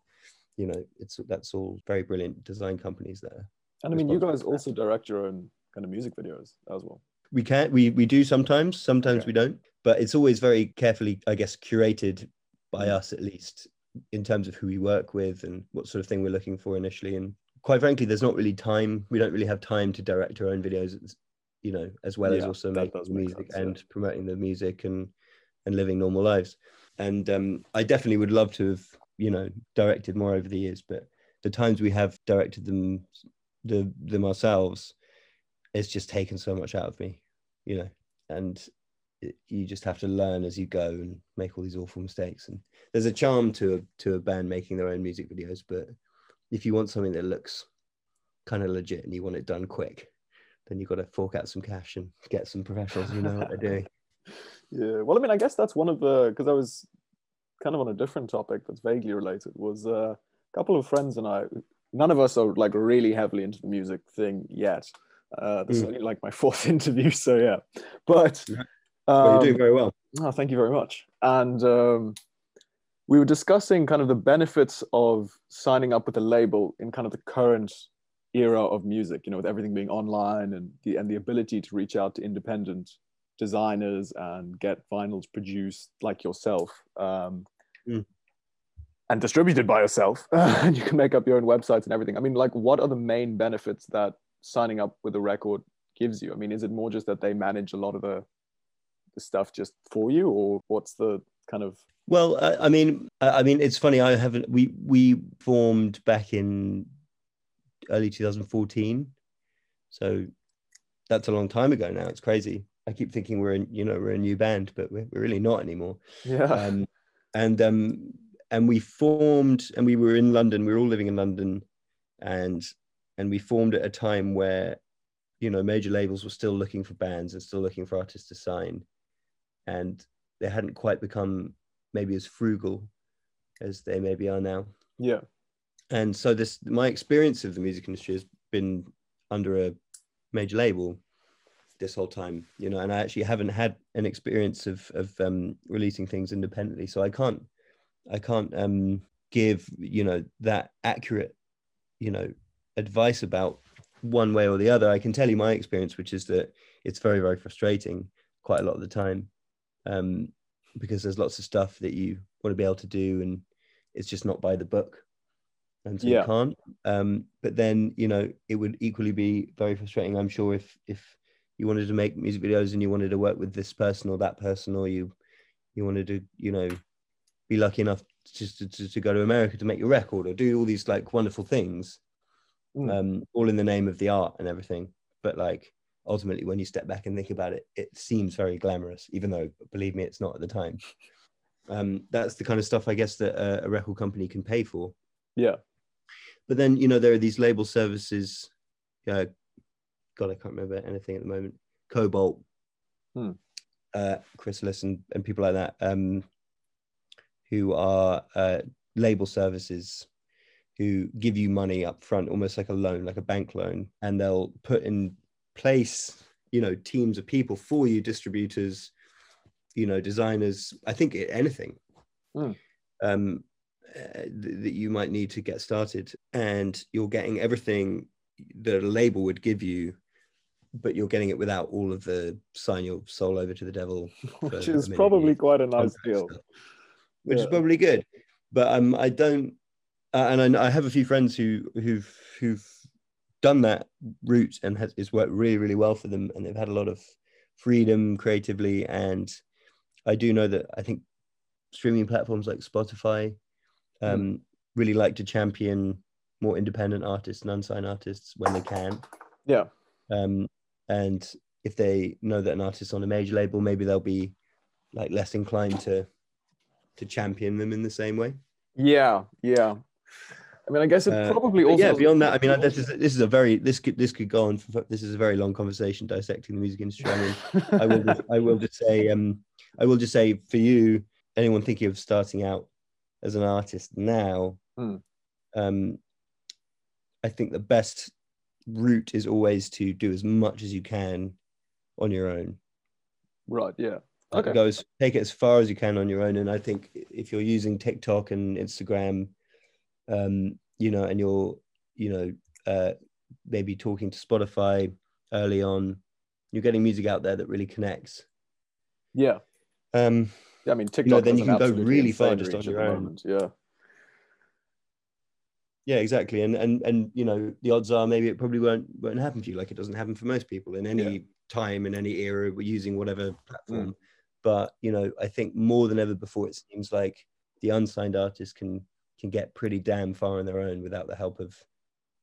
you 0.56 0.66
know 0.66 0.82
it's 0.98 1.20
that's 1.28 1.52
all 1.52 1.78
very 1.86 2.02
brilliant 2.02 2.42
design 2.42 2.78
companies 2.78 3.20
there 3.20 3.46
and 3.82 3.92
I 3.92 3.96
mean, 3.98 4.08
you 4.08 4.18
guys 4.18 4.42
also 4.42 4.72
direct 4.72 5.10
your 5.10 5.26
own 5.26 5.50
kind 5.74 5.84
of 5.84 5.90
music 5.90 6.14
videos 6.16 6.52
as 6.74 6.82
well. 6.84 7.00
we 7.32 7.42
can 7.42 7.70
we 7.72 7.90
we 7.90 8.06
do 8.06 8.22
sometimes 8.24 8.80
sometimes 8.80 9.18
Okay. 9.22 9.26
we 9.26 9.32
don't 9.32 9.58
but 9.82 10.00
it's 10.00 10.14
always 10.14 10.38
very 10.38 10.66
carefully 10.76 11.18
i 11.26 11.34
guess 11.34 11.56
curated 11.56 12.28
by 12.70 12.86
Mm. 12.86 12.90
us 12.98 13.12
at 13.12 13.20
least 13.22 13.66
in 14.12 14.24
terms 14.24 14.48
of 14.48 14.54
who 14.56 14.66
we 14.66 14.78
work 14.78 15.14
with 15.14 15.44
and 15.44 15.64
what 15.72 15.86
sort 15.86 16.00
of 16.00 16.06
thing 16.06 16.22
we're 16.22 16.30
looking 16.30 16.58
for 16.58 16.76
initially 16.76 17.16
and 17.16 17.34
quite 17.62 17.80
frankly 17.80 18.06
there's 18.06 18.22
not 18.22 18.34
really 18.34 18.52
time 18.54 19.06
we 19.10 19.18
don't 19.18 19.32
really 19.32 19.46
have 19.46 19.60
time 19.60 19.92
to 19.92 20.02
direct 20.02 20.40
our 20.40 20.48
own 20.48 20.62
videos 20.62 21.14
you 21.62 21.72
know 21.72 21.90
as 22.04 22.18
well 22.18 22.32
as 22.34 22.44
also 22.44 22.70
making 22.70 23.00
music 23.08 23.36
sense, 23.38 23.56
yeah. 23.56 23.62
and 23.62 23.84
promoting 23.88 24.26
the 24.26 24.36
music 24.36 24.84
and 24.84 25.08
and 25.66 25.74
living 25.76 25.98
normal 25.98 26.22
lives 26.22 26.56
and 26.98 27.30
um 27.30 27.64
i 27.74 27.82
definitely 27.82 28.16
would 28.16 28.30
love 28.30 28.50
to 28.52 28.70
have 28.70 28.84
you 29.16 29.30
know 29.30 29.48
directed 29.74 30.14
more 30.16 30.34
over 30.34 30.48
the 30.48 30.58
years 30.58 30.82
but 30.82 31.08
the 31.42 31.50
times 31.50 31.80
we 31.80 31.90
have 31.90 32.18
directed 32.26 32.64
them 32.64 33.06
the 33.64 33.90
them 34.04 34.24
ourselves 34.24 34.94
it's 35.74 35.88
just 35.88 36.08
taken 36.08 36.38
so 36.38 36.54
much 36.54 36.74
out 36.74 36.86
of 36.86 36.98
me 37.00 37.18
you 37.64 37.76
know 37.76 37.88
and 38.30 38.68
you 39.48 39.64
just 39.66 39.84
have 39.84 39.98
to 39.98 40.08
learn 40.08 40.44
as 40.44 40.58
you 40.58 40.66
go 40.66 40.88
and 40.88 41.16
make 41.36 41.56
all 41.56 41.64
these 41.64 41.76
awful 41.76 42.02
mistakes 42.02 42.48
and 42.48 42.58
there's 42.92 43.06
a 43.06 43.12
charm 43.12 43.52
to 43.52 43.74
a 43.76 43.80
to 43.98 44.14
a 44.14 44.18
band 44.18 44.48
making 44.48 44.76
their 44.76 44.88
own 44.88 45.02
music 45.02 45.30
videos 45.30 45.62
but 45.68 45.88
if 46.50 46.66
you 46.66 46.74
want 46.74 46.90
something 46.90 47.12
that 47.12 47.24
looks 47.24 47.64
kind 48.46 48.62
of 48.62 48.70
legit 48.70 49.04
and 49.04 49.14
you 49.14 49.22
want 49.22 49.36
it 49.36 49.46
done 49.46 49.66
quick 49.66 50.08
then 50.68 50.78
you've 50.78 50.88
got 50.88 50.96
to 50.96 51.04
fork 51.04 51.34
out 51.34 51.48
some 51.48 51.62
cash 51.62 51.96
and 51.96 52.08
get 52.30 52.46
some 52.46 52.62
professionals 52.62 53.10
who 53.10 53.22
know 53.22 53.38
what 53.38 53.48
they're 53.48 53.56
doing 53.56 53.86
Yeah. 54.70 55.02
Well, 55.02 55.16
I 55.16 55.20
mean, 55.20 55.30
I 55.30 55.36
guess 55.36 55.54
that's 55.54 55.76
one 55.76 55.88
of 55.88 56.00
the 56.00 56.30
because 56.30 56.48
I 56.48 56.52
was 56.52 56.86
kind 57.62 57.74
of 57.74 57.80
on 57.80 57.88
a 57.88 57.94
different 57.94 58.28
topic 58.30 58.62
that's 58.66 58.80
vaguely 58.80 59.12
related. 59.12 59.52
Was 59.54 59.86
uh, 59.86 60.14
a 60.14 60.18
couple 60.54 60.78
of 60.78 60.86
friends 60.86 61.16
and 61.16 61.26
I. 61.26 61.44
None 61.92 62.10
of 62.10 62.18
us 62.18 62.36
are 62.36 62.52
like 62.54 62.72
really 62.74 63.12
heavily 63.12 63.44
into 63.44 63.60
the 63.60 63.68
music 63.68 64.00
thing 64.16 64.46
yet. 64.50 64.90
Uh, 65.36 65.64
this 65.64 65.78
is 65.78 65.82
Mm. 65.82 65.86
only 65.88 66.00
like 66.00 66.18
my 66.22 66.30
fourth 66.42 66.66
interview, 66.66 67.10
so 67.10 67.36
yeah. 67.36 67.56
But 68.06 68.44
Yeah. 68.48 68.62
well, 69.06 69.24
you're 69.24 69.34
um, 69.34 69.40
doing 69.40 69.58
very 69.58 69.72
well 69.72 69.94
Oh, 70.20 70.30
thank 70.30 70.50
you 70.50 70.56
very 70.56 70.70
much. 70.70 71.06
And 71.22 71.62
um, 71.64 72.14
we 73.08 73.18
were 73.18 73.24
discussing 73.24 73.84
kind 73.86 74.00
of 74.00 74.08
the 74.08 74.14
benefits 74.14 74.84
of 74.92 75.30
signing 75.48 75.92
up 75.92 76.06
with 76.06 76.16
a 76.16 76.20
label 76.20 76.74
in 76.78 76.92
kind 76.92 77.04
of 77.06 77.12
the 77.12 77.20
current 77.26 77.72
era 78.32 78.62
of 78.64 78.84
music, 78.84 79.22
you 79.24 79.30
know, 79.30 79.38
with 79.38 79.46
everything 79.46 79.74
being 79.74 79.90
online 79.90 80.54
and 80.54 80.70
the 80.84 80.96
and 80.96 81.10
the 81.10 81.16
ability 81.16 81.60
to 81.60 81.74
reach 81.74 81.96
out 81.96 82.14
to 82.14 82.22
independent 82.22 82.90
designers 83.38 84.12
and 84.16 84.58
get 84.60 84.78
vinyls 84.92 85.24
produced 85.32 85.90
like 86.02 86.24
yourself. 86.24 86.70
Um, 86.96 87.46
Mm. 87.86 88.06
And 89.10 89.20
distributed 89.20 89.66
by 89.66 89.82
yourself, 89.82 90.26
and 90.32 90.74
you 90.74 90.82
can 90.82 90.96
make 90.96 91.14
up 91.14 91.26
your 91.26 91.36
own 91.36 91.44
websites 91.44 91.84
and 91.84 91.92
everything. 91.92 92.16
I 92.16 92.20
mean, 92.20 92.32
like, 92.32 92.54
what 92.54 92.80
are 92.80 92.88
the 92.88 92.96
main 92.96 93.36
benefits 93.36 93.84
that 93.88 94.14
signing 94.44 94.78
up 94.78 94.96
with 95.02 95.16
a 95.16 95.20
record 95.20 95.62
gives 95.98 96.22
you? 96.22 96.32
I 96.32 96.36
mean, 96.36 96.52
is 96.52 96.62
it 96.62 96.70
more 96.70 96.90
just 96.90 97.06
that 97.06 97.20
they 97.20 97.32
manage 97.32 97.72
a 97.72 97.76
lot 97.78 97.94
of 97.94 98.02
the 98.02 98.24
the 99.14 99.20
stuff 99.20 99.52
just 99.52 99.72
for 99.90 100.10
you, 100.10 100.28
or 100.28 100.60
what's 100.68 100.94
the 100.94 101.20
kind 101.50 101.62
of 101.62 101.78
Well, 102.06 102.36
I, 102.42 102.66
I 102.66 102.68
mean, 102.68 103.08
I, 103.20 103.28
I 103.30 103.42
mean, 103.42 103.60
it's 103.60 103.78
funny. 103.78 104.00
I 104.00 104.16
haven't. 104.16 104.48
We 104.48 104.72
we 104.84 105.20
formed 105.38 106.04
back 106.04 106.32
in 106.32 106.86
early 107.90 108.10
2014, 108.10 109.06
so 109.90 110.26
that's 111.08 111.28
a 111.28 111.32
long 111.32 111.48
time 111.48 111.72
ago 111.72 111.90
now. 111.90 112.06
It's 112.06 112.20
crazy. 112.20 112.64
I 112.86 112.92
keep 112.92 113.12
thinking 113.12 113.40
we're 113.40 113.54
in, 113.54 113.66
you 113.70 113.84
know, 113.84 113.98
we're 113.98 114.10
a 114.10 114.18
new 114.18 114.36
band, 114.36 114.72
but 114.74 114.92
we're, 114.92 115.06
we're 115.10 115.22
really 115.22 115.40
not 115.40 115.60
anymore. 115.60 115.96
yeah 116.24 116.44
Um, 116.44 116.86
and 117.34 117.60
um, 117.62 118.12
and 118.50 118.68
we 118.68 118.78
formed, 118.78 119.64
and 119.76 119.86
we 119.86 119.96
were 119.96 120.16
in 120.16 120.32
London. 120.32 120.64
We 120.64 120.72
were 120.72 120.78
all 120.78 120.86
living 120.86 121.06
in 121.06 121.16
London, 121.16 121.62
and 122.20 122.62
and 123.18 123.30
we 123.30 123.38
formed 123.38 123.74
at 123.74 123.84
a 123.84 123.90
time 123.90 124.34
where, 124.34 124.76
you 125.40 125.50
know, 125.50 125.62
major 125.62 125.90
labels 125.90 126.24
were 126.24 126.30
still 126.30 126.52
looking 126.52 126.84
for 126.84 126.94
bands 126.94 127.34
and 127.34 127.42
still 127.42 127.60
looking 127.60 127.86
for 127.86 127.98
artists 127.98 128.28
to 128.28 128.34
sign, 128.34 128.82
and 129.66 130.04
they 130.40 130.48
hadn't 130.48 130.74
quite 130.74 131.00
become 131.00 131.54
maybe 131.92 132.14
as 132.14 132.26
frugal 132.26 132.84
as 133.60 133.82
they 133.82 134.00
maybe 134.00 134.28
are 134.28 134.40
now. 134.40 134.66
yeah. 134.98 135.20
And 135.90 136.16
so 136.16 136.34
this 136.34 136.58
my 136.64 136.88
experience 136.88 137.44
of 137.44 137.54
the 137.54 137.60
music 137.60 137.86
industry 137.88 138.14
has 138.14 138.26
been 138.50 138.84
under 139.30 139.66
a 139.66 139.74
major 140.32 140.56
label 140.56 140.98
this 141.78 141.94
whole 141.94 142.06
time, 142.06 142.46
you 142.58 142.70
know, 142.70 142.78
and 142.78 142.92
I 142.92 142.98
actually 142.98 143.24
haven't 143.24 143.50
had 143.50 143.76
an 143.94 144.06
experience 144.06 144.66
of 144.66 144.90
of 144.94 145.12
um, 145.20 145.56
releasing 145.68 146.06
things 146.06 146.32
independently, 146.32 146.86
so 146.86 147.02
I 147.02 147.10
can't 147.10 147.42
I 148.10 148.18
can't 148.18 148.52
um, 148.56 149.02
give 149.30 149.68
you 149.78 150.04
know 150.04 150.24
that 150.40 150.70
accurate 150.84 151.36
you 152.00 152.10
know 152.10 152.32
advice 152.76 153.22
about 153.22 153.60
one 154.02 154.34
way 154.34 154.48
or 154.48 154.58
the 154.58 154.70
other. 154.70 154.90
I 154.90 154.98
can 154.98 155.12
tell 155.12 155.30
you 155.30 155.36
my 155.36 155.52
experience, 155.52 155.96
which 155.96 156.12
is 156.12 156.24
that 156.26 156.52
it's 156.84 156.98
very 156.98 157.20
very 157.20 157.36
frustrating 157.36 158.08
quite 158.42 158.60
a 158.60 158.64
lot 158.64 158.74
of 158.74 158.80
the 158.80 158.86
time 158.86 159.28
um, 159.86 160.28
because 160.78 161.02
there's 161.02 161.18
lots 161.18 161.38
of 161.38 161.44
stuff 161.44 161.78
that 161.78 161.94
you 161.94 162.18
want 162.42 162.52
to 162.52 162.56
be 162.56 162.64
able 162.64 162.74
to 162.74 162.86
do 162.86 163.22
and 163.22 163.40
it's 163.94 164.08
just 164.08 164.24
not 164.24 164.40
by 164.40 164.56
the 164.56 164.64
book 164.64 164.98
and 165.84 166.00
so 166.00 166.06
Yeah. 166.08 166.20
you 166.20 166.26
can't 166.26 166.58
um, 166.84 167.24
but 167.42 167.56
then 167.56 167.94
you 167.96 168.08
know 168.08 168.30
it 168.48 168.56
would 168.56 168.76
equally 168.80 169.12
be 169.12 169.52
very 169.56 169.74
frustrating 169.74 170.16
i'm 170.16 170.28
sure 170.28 170.54
if 170.54 170.76
if 170.86 171.16
you 171.58 171.66
wanted 171.66 171.88
to 171.88 171.94
make 171.94 172.16
music 172.16 172.42
videos 172.42 172.72
and 172.72 172.82
you 172.82 172.90
wanted 172.90 173.10
to 173.10 173.18
work 173.18 173.38
with 173.38 173.52
this 173.52 173.72
person 173.72 174.10
or 174.10 174.18
that 174.18 174.38
person 174.38 174.74
or 174.74 174.88
you 174.88 175.12
you 175.74 175.84
wanted 175.84 176.06
to 176.06 176.20
you 176.36 176.52
know 176.52 176.68
be 177.48 177.56
lucky 177.56 177.82
enough 177.82 178.02
just 178.32 178.58
to, 178.58 178.68
to, 178.68 178.90
to 178.90 179.00
go 179.00 179.12
to 179.14 179.22
america 179.22 179.56
to 179.56 179.64
make 179.64 179.78
your 179.78 179.88
record 179.88 180.26
or 180.26 180.34
do 180.34 180.58
all 180.58 180.64
these 180.64 180.88
like 180.88 181.12
wonderful 181.12 181.44
things 181.44 182.00
Mm. 182.76 182.90
um, 182.92 183.22
all 183.34 183.48
in 183.48 183.56
the 183.56 183.62
name 183.62 183.86
of 183.86 183.98
the 183.98 184.08
art 184.08 184.34
and 184.38 184.48
everything. 184.48 184.88
But 185.22 185.38
like 185.38 185.72
ultimately 186.06 186.44
when 186.44 186.58
you 186.58 186.64
step 186.64 186.86
back 186.86 187.06
and 187.06 187.16
think 187.16 187.30
about 187.30 187.54
it 187.54 187.66
it 187.76 187.88
seems 187.96 188.34
very 188.34 188.58
glamorous 188.58 189.08
even 189.10 189.30
though 189.30 189.48
believe 189.72 189.94
me 189.94 190.02
it's 190.02 190.20
not 190.20 190.34
at 190.34 190.40
the 190.40 190.46
time. 190.46 190.78
Um, 191.66 192.02
that's 192.10 192.34
the 192.34 192.44
kind 192.44 192.58
of 192.60 192.66
stuff 192.66 192.88
i 192.88 192.92
guess 192.92 193.16
that 193.16 193.34
a, 193.36 193.64
a 193.64 193.70
record 193.70 193.96
company 193.96 194.28
can 194.28 194.42
pay 194.42 194.64
for. 194.64 194.92
Yeah. 195.34 195.56
But 196.46 196.58
then 196.58 196.76
you 196.76 196.88
know 196.88 196.98
there 196.98 197.14
are 197.14 197.18
these 197.18 197.38
label 197.38 197.64
services 197.64 198.50
uh, 199.10 199.24
god 200.18 200.30
i 200.30 200.34
can't 200.34 200.54
remember 200.54 200.76
anything 200.86 201.16
at 201.16 201.22
the 201.22 201.28
moment. 201.28 201.54
Kobalt. 201.90 202.38
Hmm. 203.14 203.30
uh, 203.94 204.16
chrysalis 204.36 204.82
and, 204.82 204.98
and 205.14 205.24
people 205.24 205.42
like 205.42 205.54
that 205.54 205.74
um, 205.80 206.22
who 207.48 207.72
are 207.72 208.24
uh, 208.34 208.58
label 208.94 209.24
services 209.24 210.06
who 210.78 211.06
give 211.20 211.36
you 211.36 211.48
money 211.50 211.84
up 211.84 212.02
front, 212.02 212.28
almost 212.28 212.56
like 212.56 212.68
a 212.68 212.74
loan, 212.74 213.04
like 213.04 213.16
a 213.16 213.22
bank 213.22 213.54
loan, 213.54 213.88
and 214.02 214.20
they'll 214.20 214.52
put 214.62 214.82
in 214.82 215.16
place, 215.54 216.22
you 216.50 216.60
know, 216.60 216.74
teams 216.74 217.16
of 217.18 217.26
people 217.26 217.54
for 217.56 217.86
you, 217.86 218.00
distributors, 218.00 218.90
you 219.74 219.86
know, 219.86 220.00
designers. 220.00 220.72
I 220.86 220.92
think 220.92 221.14
anything 221.28 221.76
Mm. 222.36 222.56
um, 223.02 223.44
uh, 223.94 224.22
th- 224.22 224.62
that 224.62 224.72
you 224.72 224.90
might 224.90 225.12
need 225.12 225.30
to 225.30 225.40
get 225.40 225.60
started, 225.60 226.12
and 226.32 226.82
you're 226.92 227.08
getting 227.08 227.38
everything 227.38 228.06
that 228.62 228.82
a 228.82 228.86
label 228.86 229.22
would 229.22 229.40
give 229.40 229.62
you, 229.62 229.94
but 230.82 230.96
you're 230.96 231.06
getting 231.06 231.28
it 231.28 231.38
without 231.38 231.68
all 231.68 231.92
of 231.92 232.02
the 232.02 232.36
sign 232.54 232.84
your 232.84 233.02
soul 233.06 233.38
over 233.38 233.54
to 233.54 233.64
the 233.64 233.70
devil, 233.70 234.10
which 234.40 234.68
is 234.68 234.88
probably 234.88 235.36
quite 235.36 235.60
a 235.60 235.66
nice 235.68 235.94
deal. 236.04 236.26
stuff, 236.28 236.40
which 237.22 237.38
is 237.38 237.46
probably 237.46 237.76
good. 237.76 238.04
But 238.50 238.72
um, 238.72 238.96
I 238.96 239.08
don't, 239.08 239.54
uh, 240.14 240.28
and 240.30 240.56
I, 240.56 240.66
I 240.66 240.70
have 240.70 240.84
a 240.86 240.90
few 240.90 241.04
friends 241.04 241.36
who 241.36 241.70
who've 241.74 242.08
who've 242.38 242.66
done 243.42 243.60
that 243.62 243.88
route 244.24 244.58
and 244.62 244.78
has 244.78 244.94
it's 244.96 245.12
worked 245.12 245.32
really 245.32 245.58
really 245.58 245.74
well 245.74 245.94
for 245.94 246.08
them, 246.08 246.30
and 246.34 246.46
they've 246.46 246.56
had 246.56 246.68
a 246.68 246.72
lot 246.72 246.88
of 246.88 247.02
freedom 247.56 248.16
creatively. 248.16 248.86
And 248.86 249.30
I 250.06 250.14
do 250.14 250.32
know 250.32 250.46
that 250.48 250.66
I 250.78 250.82
think 250.82 251.00
streaming 251.72 252.06
platforms 252.06 252.46
like 252.46 252.58
Spotify 252.58 253.34
um, 254.00 254.40
really 254.76 254.94
like 254.94 255.16
to 255.16 255.24
champion 255.24 255.98
more 256.40 256.56
independent 256.56 257.04
artists 257.04 257.42
and 257.42 257.50
unsigned 257.50 257.86
artists 257.86 258.34
when 258.36 258.52
they 258.52 258.60
can. 258.60 259.00
Yeah. 259.46 259.64
Um, 260.10 260.46
and 260.88 261.28
if 261.64 261.74
they 261.74 262.16
know 262.22 262.40
that 262.40 262.52
an 262.52 262.60
artist's 262.60 262.94
on 262.94 263.02
a 263.02 263.06
major 263.06 263.34
label, 263.34 263.60
maybe 263.60 263.84
they'll 263.84 264.00
be 264.00 264.32
like 264.92 265.10
less 265.10 265.34
inclined 265.34 265.80
to 265.80 266.06
to 266.96 267.06
champion 267.06 267.58
them 267.58 267.72
in 267.72 267.82
the 267.82 267.90
same 267.90 268.16
way. 268.16 268.34
Yeah. 268.76 269.24
Yeah. 269.42 269.76
I 270.66 270.72
mean, 270.72 270.82
I 270.82 270.86
guess 270.86 271.06
it 271.06 271.12
Uh, 271.12 271.30
probably 271.30 271.62
But 271.64 271.72
also 271.72 271.84
yeah, 271.84 271.92
beyond 271.92 272.22
that, 272.22 272.32
I 272.32 272.46
mean, 272.46 272.58
this 272.60 272.78
is 272.78 272.86
this 272.86 273.14
is 273.14 273.20
a 273.20 273.26
very 273.26 273.56
this 273.56 273.78
could 273.80 273.98
this 273.98 274.12
could 274.12 274.28
go 274.28 274.46
on. 274.46 274.56
For, 274.56 274.84
this 274.88 275.02
is 275.02 275.14
a 275.14 275.18
very 275.18 275.36
long 275.36 275.52
conversation 275.52 276.06
dissecting 276.06 276.56
the 276.56 276.60
music 276.60 276.80
industry. 276.80 277.10
I 277.10 277.18
mean, 277.18 277.34
I 277.72 277.86
will 277.86 278.02
just, 278.02 278.20
I 278.30 278.38
will 278.38 278.56
just 278.58 278.74
say 278.76 279.08
um 279.08 279.40
I 279.78 279.84
will 279.84 279.96
just 279.96 280.12
say 280.12 280.40
for 280.48 280.56
you, 280.56 281.04
anyone 281.36 281.60
thinking 281.62 281.88
of 281.88 281.98
starting 281.98 282.44
out 282.44 282.66
as 283.22 283.34
an 283.34 283.42
artist 283.42 283.96
now, 283.96 284.56
Hmm. 284.78 284.96
um, 285.54 285.98
I 287.22 287.28
think 287.28 287.52
the 287.52 287.58
best 287.58 288.10
route 288.66 289.14
is 289.14 289.26
always 289.26 289.68
to 289.70 289.92
do 289.92 290.10
as 290.12 290.24
much 290.24 290.62
as 290.62 290.72
you 290.72 290.82
can 290.82 291.34
on 291.98 292.10
your 292.10 292.28
own. 292.30 292.56
right. 293.48 293.74
Yeah. 293.76 293.98
Okay. 294.32 294.52
Go 294.52 294.70
take 294.98 295.14
it 295.14 295.20
as 295.20 295.30
far 295.30 295.60
as 295.60 295.70
you 295.70 295.76
can 295.76 295.96
on 295.96 296.08
your 296.08 296.22
own. 296.22 296.36
And 296.36 296.50
I 296.50 296.58
think 296.58 296.90
if 296.94 297.30
you're 297.30 297.40
using 297.40 297.78
TikTok 297.78 298.30
and 298.32 298.56
Instagram, 298.56 299.28
um, 300.08 300.58
you 300.78 300.90
know, 300.90 301.04
and 301.04 301.18
you're, 301.20 301.58
you 301.94 302.10
know, 302.12 302.34
uh, 302.66 302.94
maybe 303.46 303.76
talking 303.76 304.10
to 304.10 304.18
Spotify 304.18 304.94
early 305.32 305.62
on, 305.62 306.02
you're 306.52 306.62
getting 306.62 306.82
music 306.82 307.06
out 307.06 307.22
there 307.22 307.36
that 307.36 307.48
really 307.48 307.66
connects. 307.66 308.26
Yeah. 309.14 309.40
Um, 309.92 310.30
Yeah, 310.64 310.72
I 310.72 310.76
mean, 310.76 310.88
TikTok. 310.88 311.24
then 311.24 311.38
you 311.38 311.44
can 311.44 311.56
go 311.56 311.68
really 311.70 312.12
far 312.12 312.36
just 312.36 312.54
on 312.54 312.62
your 312.64 312.80
the 312.80 312.84
own. 312.84 312.94
moment, 312.94 313.22
Yeah. 313.24 313.50
yeah, 315.86 315.96
exactly. 315.96 316.42
And 316.42 316.54
and 316.56 316.82
and 316.82 317.10
you 317.14 317.24
know, 317.24 317.54
the 317.62 317.70
odds 317.70 317.90
are 317.90 318.06
maybe 318.06 318.28
it 318.28 318.38
probably 318.38 318.58
won't 318.58 318.86
won't 319.00 319.18
happen 319.18 319.42
for 319.42 319.50
you, 319.50 319.56
like 319.56 319.70
it 319.70 319.76
doesn't 319.76 319.94
happen 319.94 320.14
for 320.14 320.24
most 320.26 320.48
people 320.48 320.76
in 320.76 320.86
any 320.86 321.02
Yeah. 321.02 321.18
time 321.50 321.86
in 321.86 321.94
any 321.94 322.20
era. 322.22 322.50
We're 322.50 322.62
using 322.66 322.96
whatever 322.96 323.32
Mm. 323.32 323.46
platform, 323.46 323.96
but 324.42 324.76
you 324.80 324.92
know, 324.92 325.12
I 325.20 325.28
think 325.28 325.54
more 325.54 325.88
than 325.88 325.98
ever 325.98 326.14
before, 326.14 326.48
it 326.48 326.54
seems 326.54 326.90
like 326.92 327.26
the 327.60 327.70
unsigned 327.70 328.16
artist 328.16 328.56
can 328.56 328.86
can 329.20 329.30
get 329.30 329.54
pretty 329.54 329.78
damn 329.78 330.14
far 330.14 330.38
on 330.38 330.44
their 330.46 330.60
own 330.60 330.82
without 330.82 331.06
the 331.06 331.16
help 331.16 331.40
of 331.40 331.56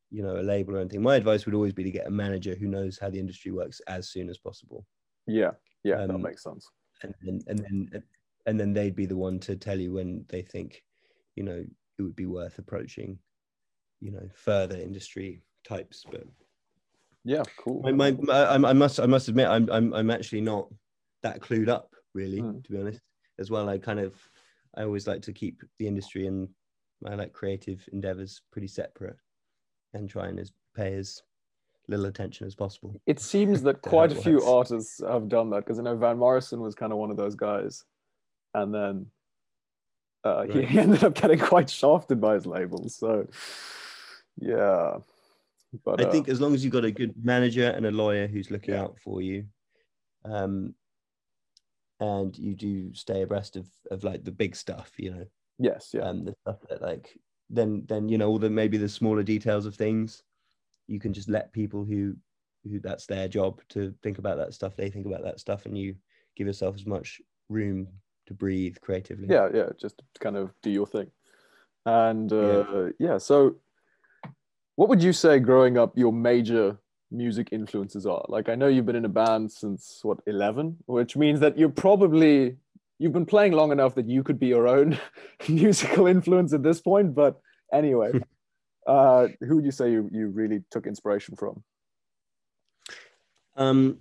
you 0.09 0.21
know 0.21 0.37
a 0.39 0.43
label 0.43 0.75
or 0.75 0.79
anything. 0.79 1.01
My 1.01 1.15
advice 1.15 1.45
would 1.45 1.55
always 1.55 1.73
be 1.73 1.83
to 1.83 1.91
get 1.91 2.07
a 2.07 2.11
manager 2.11 2.55
who 2.55 2.67
knows 2.67 2.99
how 2.99 3.09
the 3.09 3.19
industry 3.19 3.51
works 3.51 3.79
as 3.87 4.09
soon 4.09 4.29
as 4.29 4.37
possible, 4.37 4.85
Yeah. 5.25 5.51
Yeah. 5.83 6.05
that 6.05 6.13
Um, 6.13 6.21
makes 6.21 6.43
sense. 6.43 6.69
and 7.03 7.13
then 7.21 7.39
and 7.47 7.59
then 7.59 8.03
and 8.45 8.59
then 8.59 8.73
they'd 8.73 8.95
be 8.95 9.05
the 9.05 9.15
one 9.15 9.39
to 9.39 9.55
tell 9.55 9.79
you 9.79 9.93
when 9.93 10.25
they 10.29 10.41
think 10.41 10.83
you 11.35 11.43
know 11.43 11.65
it 11.97 12.01
would 12.01 12.15
be 12.15 12.25
worth 12.25 12.57
approaching 12.59 13.19
you 13.99 14.11
know 14.11 14.27
further 14.33 14.75
industry 14.77 15.43
types 15.63 16.03
but 16.09 16.23
Yeah. 17.23 17.43
Cool. 17.57 17.81
my, 17.83 17.91
my, 17.91 18.11
my 18.11 18.33
I, 18.33 18.55
I 18.55 18.73
must 18.73 18.99
i 18.99 19.05
must 19.05 19.27
admit 19.27 19.47
I'm, 19.47 19.69
I'm 19.71 19.93
i'm 19.93 20.09
actually 20.11 20.41
not 20.41 20.67
that 21.23 21.39
clued 21.39 21.69
up 21.69 21.95
really 22.13 22.41
Mm. 22.41 22.63
to 22.63 22.71
be 22.71 22.79
honest 22.79 23.01
as 23.39 23.49
well 23.51 23.69
i 23.69 23.77
kind 23.77 23.99
of 23.99 24.15
i 24.75 24.81
always 24.83 25.05
like 25.07 25.21
to 25.23 25.33
keep 25.33 25.61
the 25.77 25.87
industry 25.87 26.25
and 26.27 26.49
my 27.01 27.15
like 27.15 27.33
creative 27.33 27.87
endeavors 27.93 28.41
pretty 28.51 28.67
separate 28.67 29.17
and 29.93 30.09
try 30.09 30.27
and 30.27 30.39
as 30.39 30.51
pay 30.75 30.93
as 30.95 31.21
little 31.87 32.05
attention 32.05 32.47
as 32.47 32.55
possible 32.55 32.95
it 33.05 33.19
seems 33.19 33.63
that 33.63 33.81
quite 33.81 34.11
a 34.11 34.15
it 34.15 34.21
few 34.23 34.35
works. 34.35 34.47
artists 34.47 35.01
have 35.05 35.27
done 35.27 35.49
that 35.49 35.65
because 35.65 35.79
I 35.79 35.83
know 35.83 35.95
Van 35.97 36.17
Morrison 36.17 36.61
was 36.61 36.75
kind 36.75 36.91
of 36.91 36.97
one 36.99 37.11
of 37.11 37.17
those 37.17 37.35
guys, 37.35 37.83
and 38.53 38.73
then 38.73 39.07
uh, 40.23 40.43
he, 40.43 40.59
Right. 40.59 40.69
he 40.69 40.79
ended 40.85 41.03
up 41.03 41.15
getting 41.15 41.39
quite 41.39 41.69
shafted 41.69 42.21
by 42.21 42.35
his 42.35 42.45
labels. 42.45 42.95
So, 42.95 43.27
yeah, 44.37 44.97
but 45.83 45.99
I 45.99 46.05
uh, 46.05 46.11
think 46.11 46.29
as 46.29 46.39
long 46.39 46.53
as 46.53 46.63
you've 46.63 46.73
got 46.73 46.85
a 46.85 46.91
good 46.91 47.13
manager 47.23 47.69
and 47.69 47.85
a 47.85 47.91
lawyer 47.91 48.27
who's 48.27 48.51
looking 48.51 48.75
Yeah. 48.75 48.83
out 48.83 48.99
for 48.99 49.21
you, 49.21 49.45
um, 50.25 50.75
and 51.99 52.37
you 52.37 52.55
do 52.55 52.93
stay 52.93 53.21
abreast 53.21 53.55
of, 53.55 53.67
of 53.89 54.03
like 54.03 54.23
the 54.23 54.31
big 54.31 54.55
stuff, 54.55 54.91
you 54.97 55.11
know, 55.11 55.25
yes, 55.61 55.91
yeah, 55.93 56.01
um, 56.01 56.25
the 56.25 56.33
stuff 56.41 56.57
that 56.69 56.81
like 56.81 57.17
then 57.49 57.83
then 57.87 58.09
you 58.09 58.17
know 58.17 58.27
all 58.27 58.39
the 58.39 58.49
maybe 58.49 58.77
the 58.77 58.89
smaller 58.89 59.23
details 59.23 59.65
of 59.65 59.75
things, 59.75 60.23
you 60.87 60.99
can 60.99 61.13
just 61.13 61.29
let 61.29 61.53
people 61.53 61.85
who 61.85 62.15
who 62.63 62.79
that's 62.79 63.05
their 63.05 63.27
job 63.27 63.61
to 63.69 63.93
think 64.03 64.17
about 64.17 64.37
that 64.37 64.53
stuff. 64.53 64.75
They 64.75 64.89
think 64.89 65.05
about 65.05 65.23
that 65.23 65.39
stuff, 65.39 65.65
and 65.65 65.77
you 65.77 65.95
give 66.35 66.47
yourself 66.47 66.75
as 66.75 66.85
much 66.85 67.21
room 67.49 67.87
to 68.27 68.33
breathe 68.33 68.77
creatively. 68.81 69.27
yeah, 69.29 69.49
yeah, 69.53 69.69
just 69.79 70.01
kind 70.19 70.37
of 70.37 70.51
do 70.61 70.69
your 70.69 70.87
thing. 70.87 71.11
And 71.85 72.31
uh, 72.31 72.89
yeah. 72.99 73.17
so 73.17 73.55
what 74.75 74.89
would 74.89 75.01
you 75.01 75.13
say 75.13 75.39
growing 75.39 75.77
up 75.77 75.97
your 75.97 76.13
major 76.13 76.77
music 77.09 77.49
influences 77.51 78.05
are? 78.05 78.23
Like, 78.27 78.49
I 78.49 78.55
know 78.55 78.67
you've 78.67 78.85
been 78.85 78.95
in 78.95 79.05
a 79.05 79.09
band 79.09 79.51
since 79.51 79.99
what 80.03 80.19
eleven, 80.27 80.77
which 80.85 81.17
means 81.17 81.39
that 81.39 81.57
you're 81.57 81.69
probably 81.69 82.57
you've 83.01 83.13
been 83.13 83.25
playing 83.25 83.53
long 83.53 83.71
enough 83.71 83.95
that 83.95 84.07
you 84.07 84.23
could 84.23 84.39
be 84.39 84.45
your 84.45 84.67
own 84.67 84.97
musical 85.49 86.05
influence 86.05 86.53
at 86.53 86.61
this 86.61 86.79
point. 86.79 87.15
But 87.15 87.41
anyway, 87.73 88.11
uh, 88.87 89.27
who 89.41 89.55
would 89.55 89.65
you 89.65 89.71
say 89.71 89.91
you, 89.91 90.07
you 90.13 90.27
really 90.27 90.63
took 90.69 90.85
inspiration 90.85 91.35
from? 91.35 91.63
Um, 93.57 93.97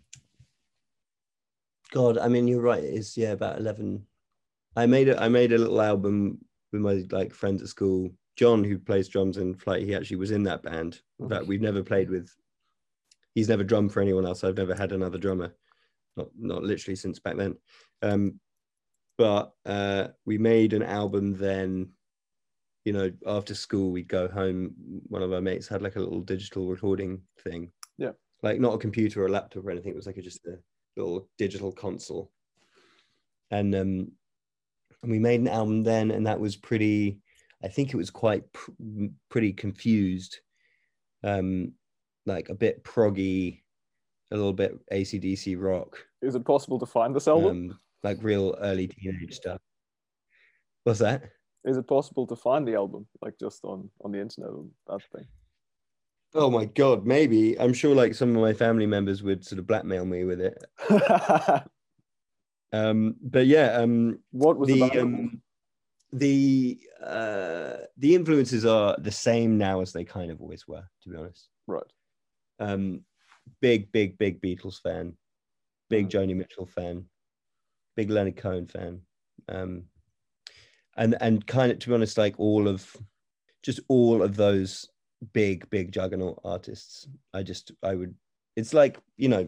God, 1.92 2.18
I 2.18 2.28
mean, 2.28 2.46
you're 2.46 2.60
right. 2.60 2.84
It's 2.84 3.16
yeah, 3.16 3.30
about 3.30 3.58
eleven. 3.58 4.06
I 4.76 4.86
made 4.86 5.08
a 5.08 5.20
I 5.20 5.28
made 5.28 5.52
a 5.52 5.58
little 5.58 5.80
album 5.80 6.38
with 6.70 6.82
my 6.82 7.02
like 7.10 7.32
friends 7.32 7.62
at 7.62 7.68
school. 7.68 8.10
John, 8.36 8.62
who 8.62 8.78
plays 8.78 9.08
drums 9.08 9.38
in 9.38 9.54
Flyte, 9.54 9.84
he 9.84 9.94
actually 9.94 10.16
was 10.18 10.30
in 10.30 10.44
that 10.44 10.62
band. 10.62 11.00
In 11.18 11.28
fact, 11.28 11.46
we've 11.46 11.60
never 11.60 11.82
played 11.82 12.08
with. 12.10 12.30
He's 13.34 13.48
never 13.48 13.64
drummed 13.64 13.92
for 13.92 14.00
anyone 14.00 14.24
else. 14.24 14.44
I've 14.44 14.56
never 14.56 14.74
had 14.74 14.92
another 14.92 15.18
drummer, 15.18 15.52
not 16.16 16.28
not 16.38 16.62
literally 16.62 16.96
since 16.96 17.18
back 17.18 17.36
then. 17.36 17.56
Um, 18.02 18.38
but 19.20 19.52
uh, 19.66 20.08
we 20.24 20.38
made 20.38 20.72
an 20.72 20.82
album 20.82 21.36
then. 21.36 21.90
You 22.86 22.94
know, 22.94 23.12
after 23.26 23.54
school, 23.54 23.90
we'd 23.90 24.08
go 24.08 24.26
home. 24.28 24.72
One 25.08 25.22
of 25.22 25.34
our 25.34 25.42
mates 25.42 25.68
had 25.68 25.82
like 25.82 25.96
a 25.96 26.00
little 26.00 26.22
digital 26.22 26.66
recording 26.68 27.20
thing. 27.44 27.70
Yeah. 27.98 28.12
Like 28.42 28.58
not 28.58 28.72
a 28.72 28.78
computer 28.78 29.22
or 29.22 29.26
a 29.26 29.30
laptop 29.30 29.66
or 29.66 29.70
anything. 29.70 29.92
It 29.92 29.96
was 29.96 30.06
like 30.06 30.16
a, 30.16 30.22
just 30.22 30.46
a 30.46 30.56
little 30.96 31.28
digital 31.36 31.70
console. 31.70 32.32
And 33.50 33.74
um, 33.74 34.12
and 35.02 35.12
we 35.12 35.18
made 35.18 35.40
an 35.40 35.48
album 35.48 35.82
then, 35.82 36.10
and 36.10 36.26
that 36.26 36.40
was 36.40 36.56
pretty. 36.56 37.18
I 37.62 37.68
think 37.68 37.92
it 37.92 37.98
was 37.98 38.08
quite 38.08 38.50
pr- 38.54 38.70
pretty 39.28 39.52
confused, 39.52 40.38
um, 41.22 41.72
like 42.24 42.48
a 42.48 42.54
bit 42.54 42.82
proggy, 42.84 43.60
a 44.30 44.36
little 44.36 44.54
bit 44.54 44.78
ACDC 44.90 45.60
rock, 45.60 45.98
Is 46.22 46.34
it 46.34 46.46
possible 46.46 46.78
to 46.78 46.86
find 46.86 47.14
this 47.14 47.28
album? 47.28 47.70
um, 47.72 47.78
like 48.02 48.18
real 48.22 48.56
early 48.60 48.88
teenage 48.88 49.34
stuff. 49.34 49.60
What's 50.84 51.00
that? 51.00 51.22
Is 51.64 51.76
it 51.76 51.86
possible 51.86 52.26
to 52.26 52.36
find 52.36 52.66
the 52.66 52.74
album 52.74 53.06
like 53.20 53.38
just 53.38 53.64
on 53.64 53.90
on 54.02 54.12
the 54.12 54.20
internet 54.20 54.50
that 54.86 55.02
thing? 55.12 55.26
Oh 56.34 56.48
my 56.48 56.64
god, 56.64 57.04
maybe. 57.04 57.58
I'm 57.58 57.72
sure 57.74 57.94
like 57.94 58.14
some 58.14 58.30
of 58.36 58.40
my 58.40 58.52
family 58.52 58.86
members 58.86 59.22
would 59.22 59.44
sort 59.44 59.58
of 59.58 59.66
blackmail 59.66 60.04
me 60.04 60.24
with 60.24 60.40
it. 60.40 60.64
Um, 62.72 63.16
but 63.20 63.46
yeah, 63.46 63.72
um, 63.72 64.20
what 64.30 64.56
was 64.56 64.68
the 64.68 64.78
the 64.78 65.02
um, 65.02 65.42
the 66.12 66.80
uh, 67.02 67.76
the 67.96 68.14
influences 68.14 68.64
are 68.64 68.96
the 68.98 69.10
same 69.10 69.58
now 69.58 69.80
as 69.80 69.92
they 69.92 70.04
kind 70.04 70.30
of 70.30 70.40
always 70.40 70.68
were, 70.68 70.84
to 71.02 71.08
be 71.08 71.16
honest. 71.16 71.48
right. 71.66 71.82
Um, 72.58 73.04
big, 73.60 73.90
big, 73.90 74.18
big 74.18 74.40
Beatles 74.40 74.80
fan, 74.80 75.16
big 75.88 76.06
Mhm. 76.06 76.10
Joni 76.10 76.36
Mitchell 76.36 76.66
fan, 76.66 77.06
big 78.00 78.10
Leonard 78.10 78.36
Cohen 78.36 78.66
fan, 78.66 79.00
um, 79.48 79.84
and 80.96 81.16
and 81.20 81.46
kind 81.46 81.70
of 81.72 81.78
to 81.78 81.88
be 81.88 81.94
honest, 81.94 82.16
like 82.18 82.34
all 82.38 82.68
of 82.68 82.96
just 83.62 83.80
all 83.88 84.22
of 84.22 84.36
those 84.36 84.88
big, 85.32 85.68
big 85.70 85.92
juggernaut 85.92 86.40
artists. 86.44 87.06
I 87.34 87.42
just, 87.42 87.72
I 87.82 87.94
would, 87.94 88.14
it's 88.56 88.72
like, 88.72 88.98
you 89.18 89.28
know, 89.28 89.46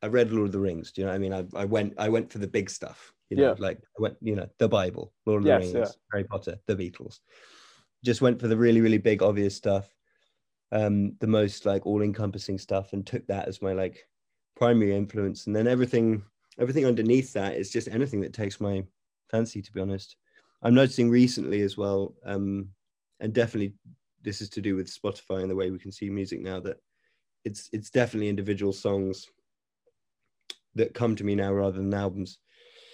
I 0.00 0.06
read 0.06 0.30
Lord 0.30 0.46
of 0.46 0.52
the 0.52 0.60
Rings. 0.60 0.92
Do 0.92 1.00
you 1.00 1.06
know 1.06 1.12
what 1.12 1.16
I 1.16 1.18
mean? 1.18 1.32
I, 1.32 1.62
I 1.62 1.64
went, 1.64 1.94
I 1.98 2.08
went 2.08 2.30
for 2.30 2.38
the 2.38 2.46
big 2.46 2.70
stuff. 2.70 3.12
You 3.30 3.36
know, 3.36 3.48
Yeah. 3.48 3.54
like 3.58 3.78
I 3.78 4.02
went, 4.02 4.16
you 4.20 4.36
know, 4.36 4.48
the 4.58 4.68
Bible, 4.68 5.12
Lord 5.26 5.42
of 5.42 5.48
Yes, 5.48 5.72
the 5.72 5.74
Rings, 5.74 5.90
yeah. 5.90 5.94
Harry 6.12 6.24
Potter, 6.24 6.58
the 6.66 6.76
Beatles. 6.76 7.18
Just 8.04 8.22
went 8.22 8.40
for 8.40 8.46
the 8.46 8.56
really, 8.56 8.80
really 8.80 8.98
big, 8.98 9.22
obvious 9.22 9.56
stuff, 9.56 9.92
um, 10.70 11.16
the 11.18 11.26
most 11.26 11.66
like 11.66 11.84
all-encompassing 11.84 12.58
stuff, 12.58 12.92
and 12.92 13.04
took 13.04 13.26
that 13.26 13.48
as 13.48 13.60
my 13.60 13.72
like 13.72 14.06
primary 14.56 14.94
influence. 14.94 15.48
And 15.48 15.56
then 15.56 15.66
everything, 15.66 16.22
everything 16.58 16.86
underneath 16.86 17.32
that 17.34 17.56
is 17.56 17.70
just 17.70 17.88
anything 17.88 18.20
that 18.20 18.32
takes 18.32 18.60
my 18.60 18.84
fancy. 19.30 19.62
To 19.62 19.72
be 19.72 19.80
honest, 19.80 20.16
I'm 20.62 20.74
noticing 20.74 21.10
recently 21.10 21.62
as 21.62 21.76
well, 21.76 22.14
um, 22.24 22.68
and 23.20 23.32
definitely 23.32 23.74
this 24.22 24.40
is 24.40 24.50
to 24.50 24.60
do 24.60 24.76
with 24.76 24.92
Spotify 24.92 25.42
and 25.42 25.50
the 25.50 25.56
way 25.56 25.70
we 25.70 25.78
can 25.78 25.92
see 25.92 26.10
music 26.10 26.40
now 26.40 26.60
that 26.60 26.78
it's 27.44 27.68
it's 27.72 27.90
definitely 27.90 28.28
individual 28.28 28.72
songs 28.72 29.26
that 30.74 30.94
come 30.94 31.16
to 31.16 31.24
me 31.24 31.34
now 31.34 31.52
rather 31.52 31.78
than 31.78 31.94
albums. 31.94 32.38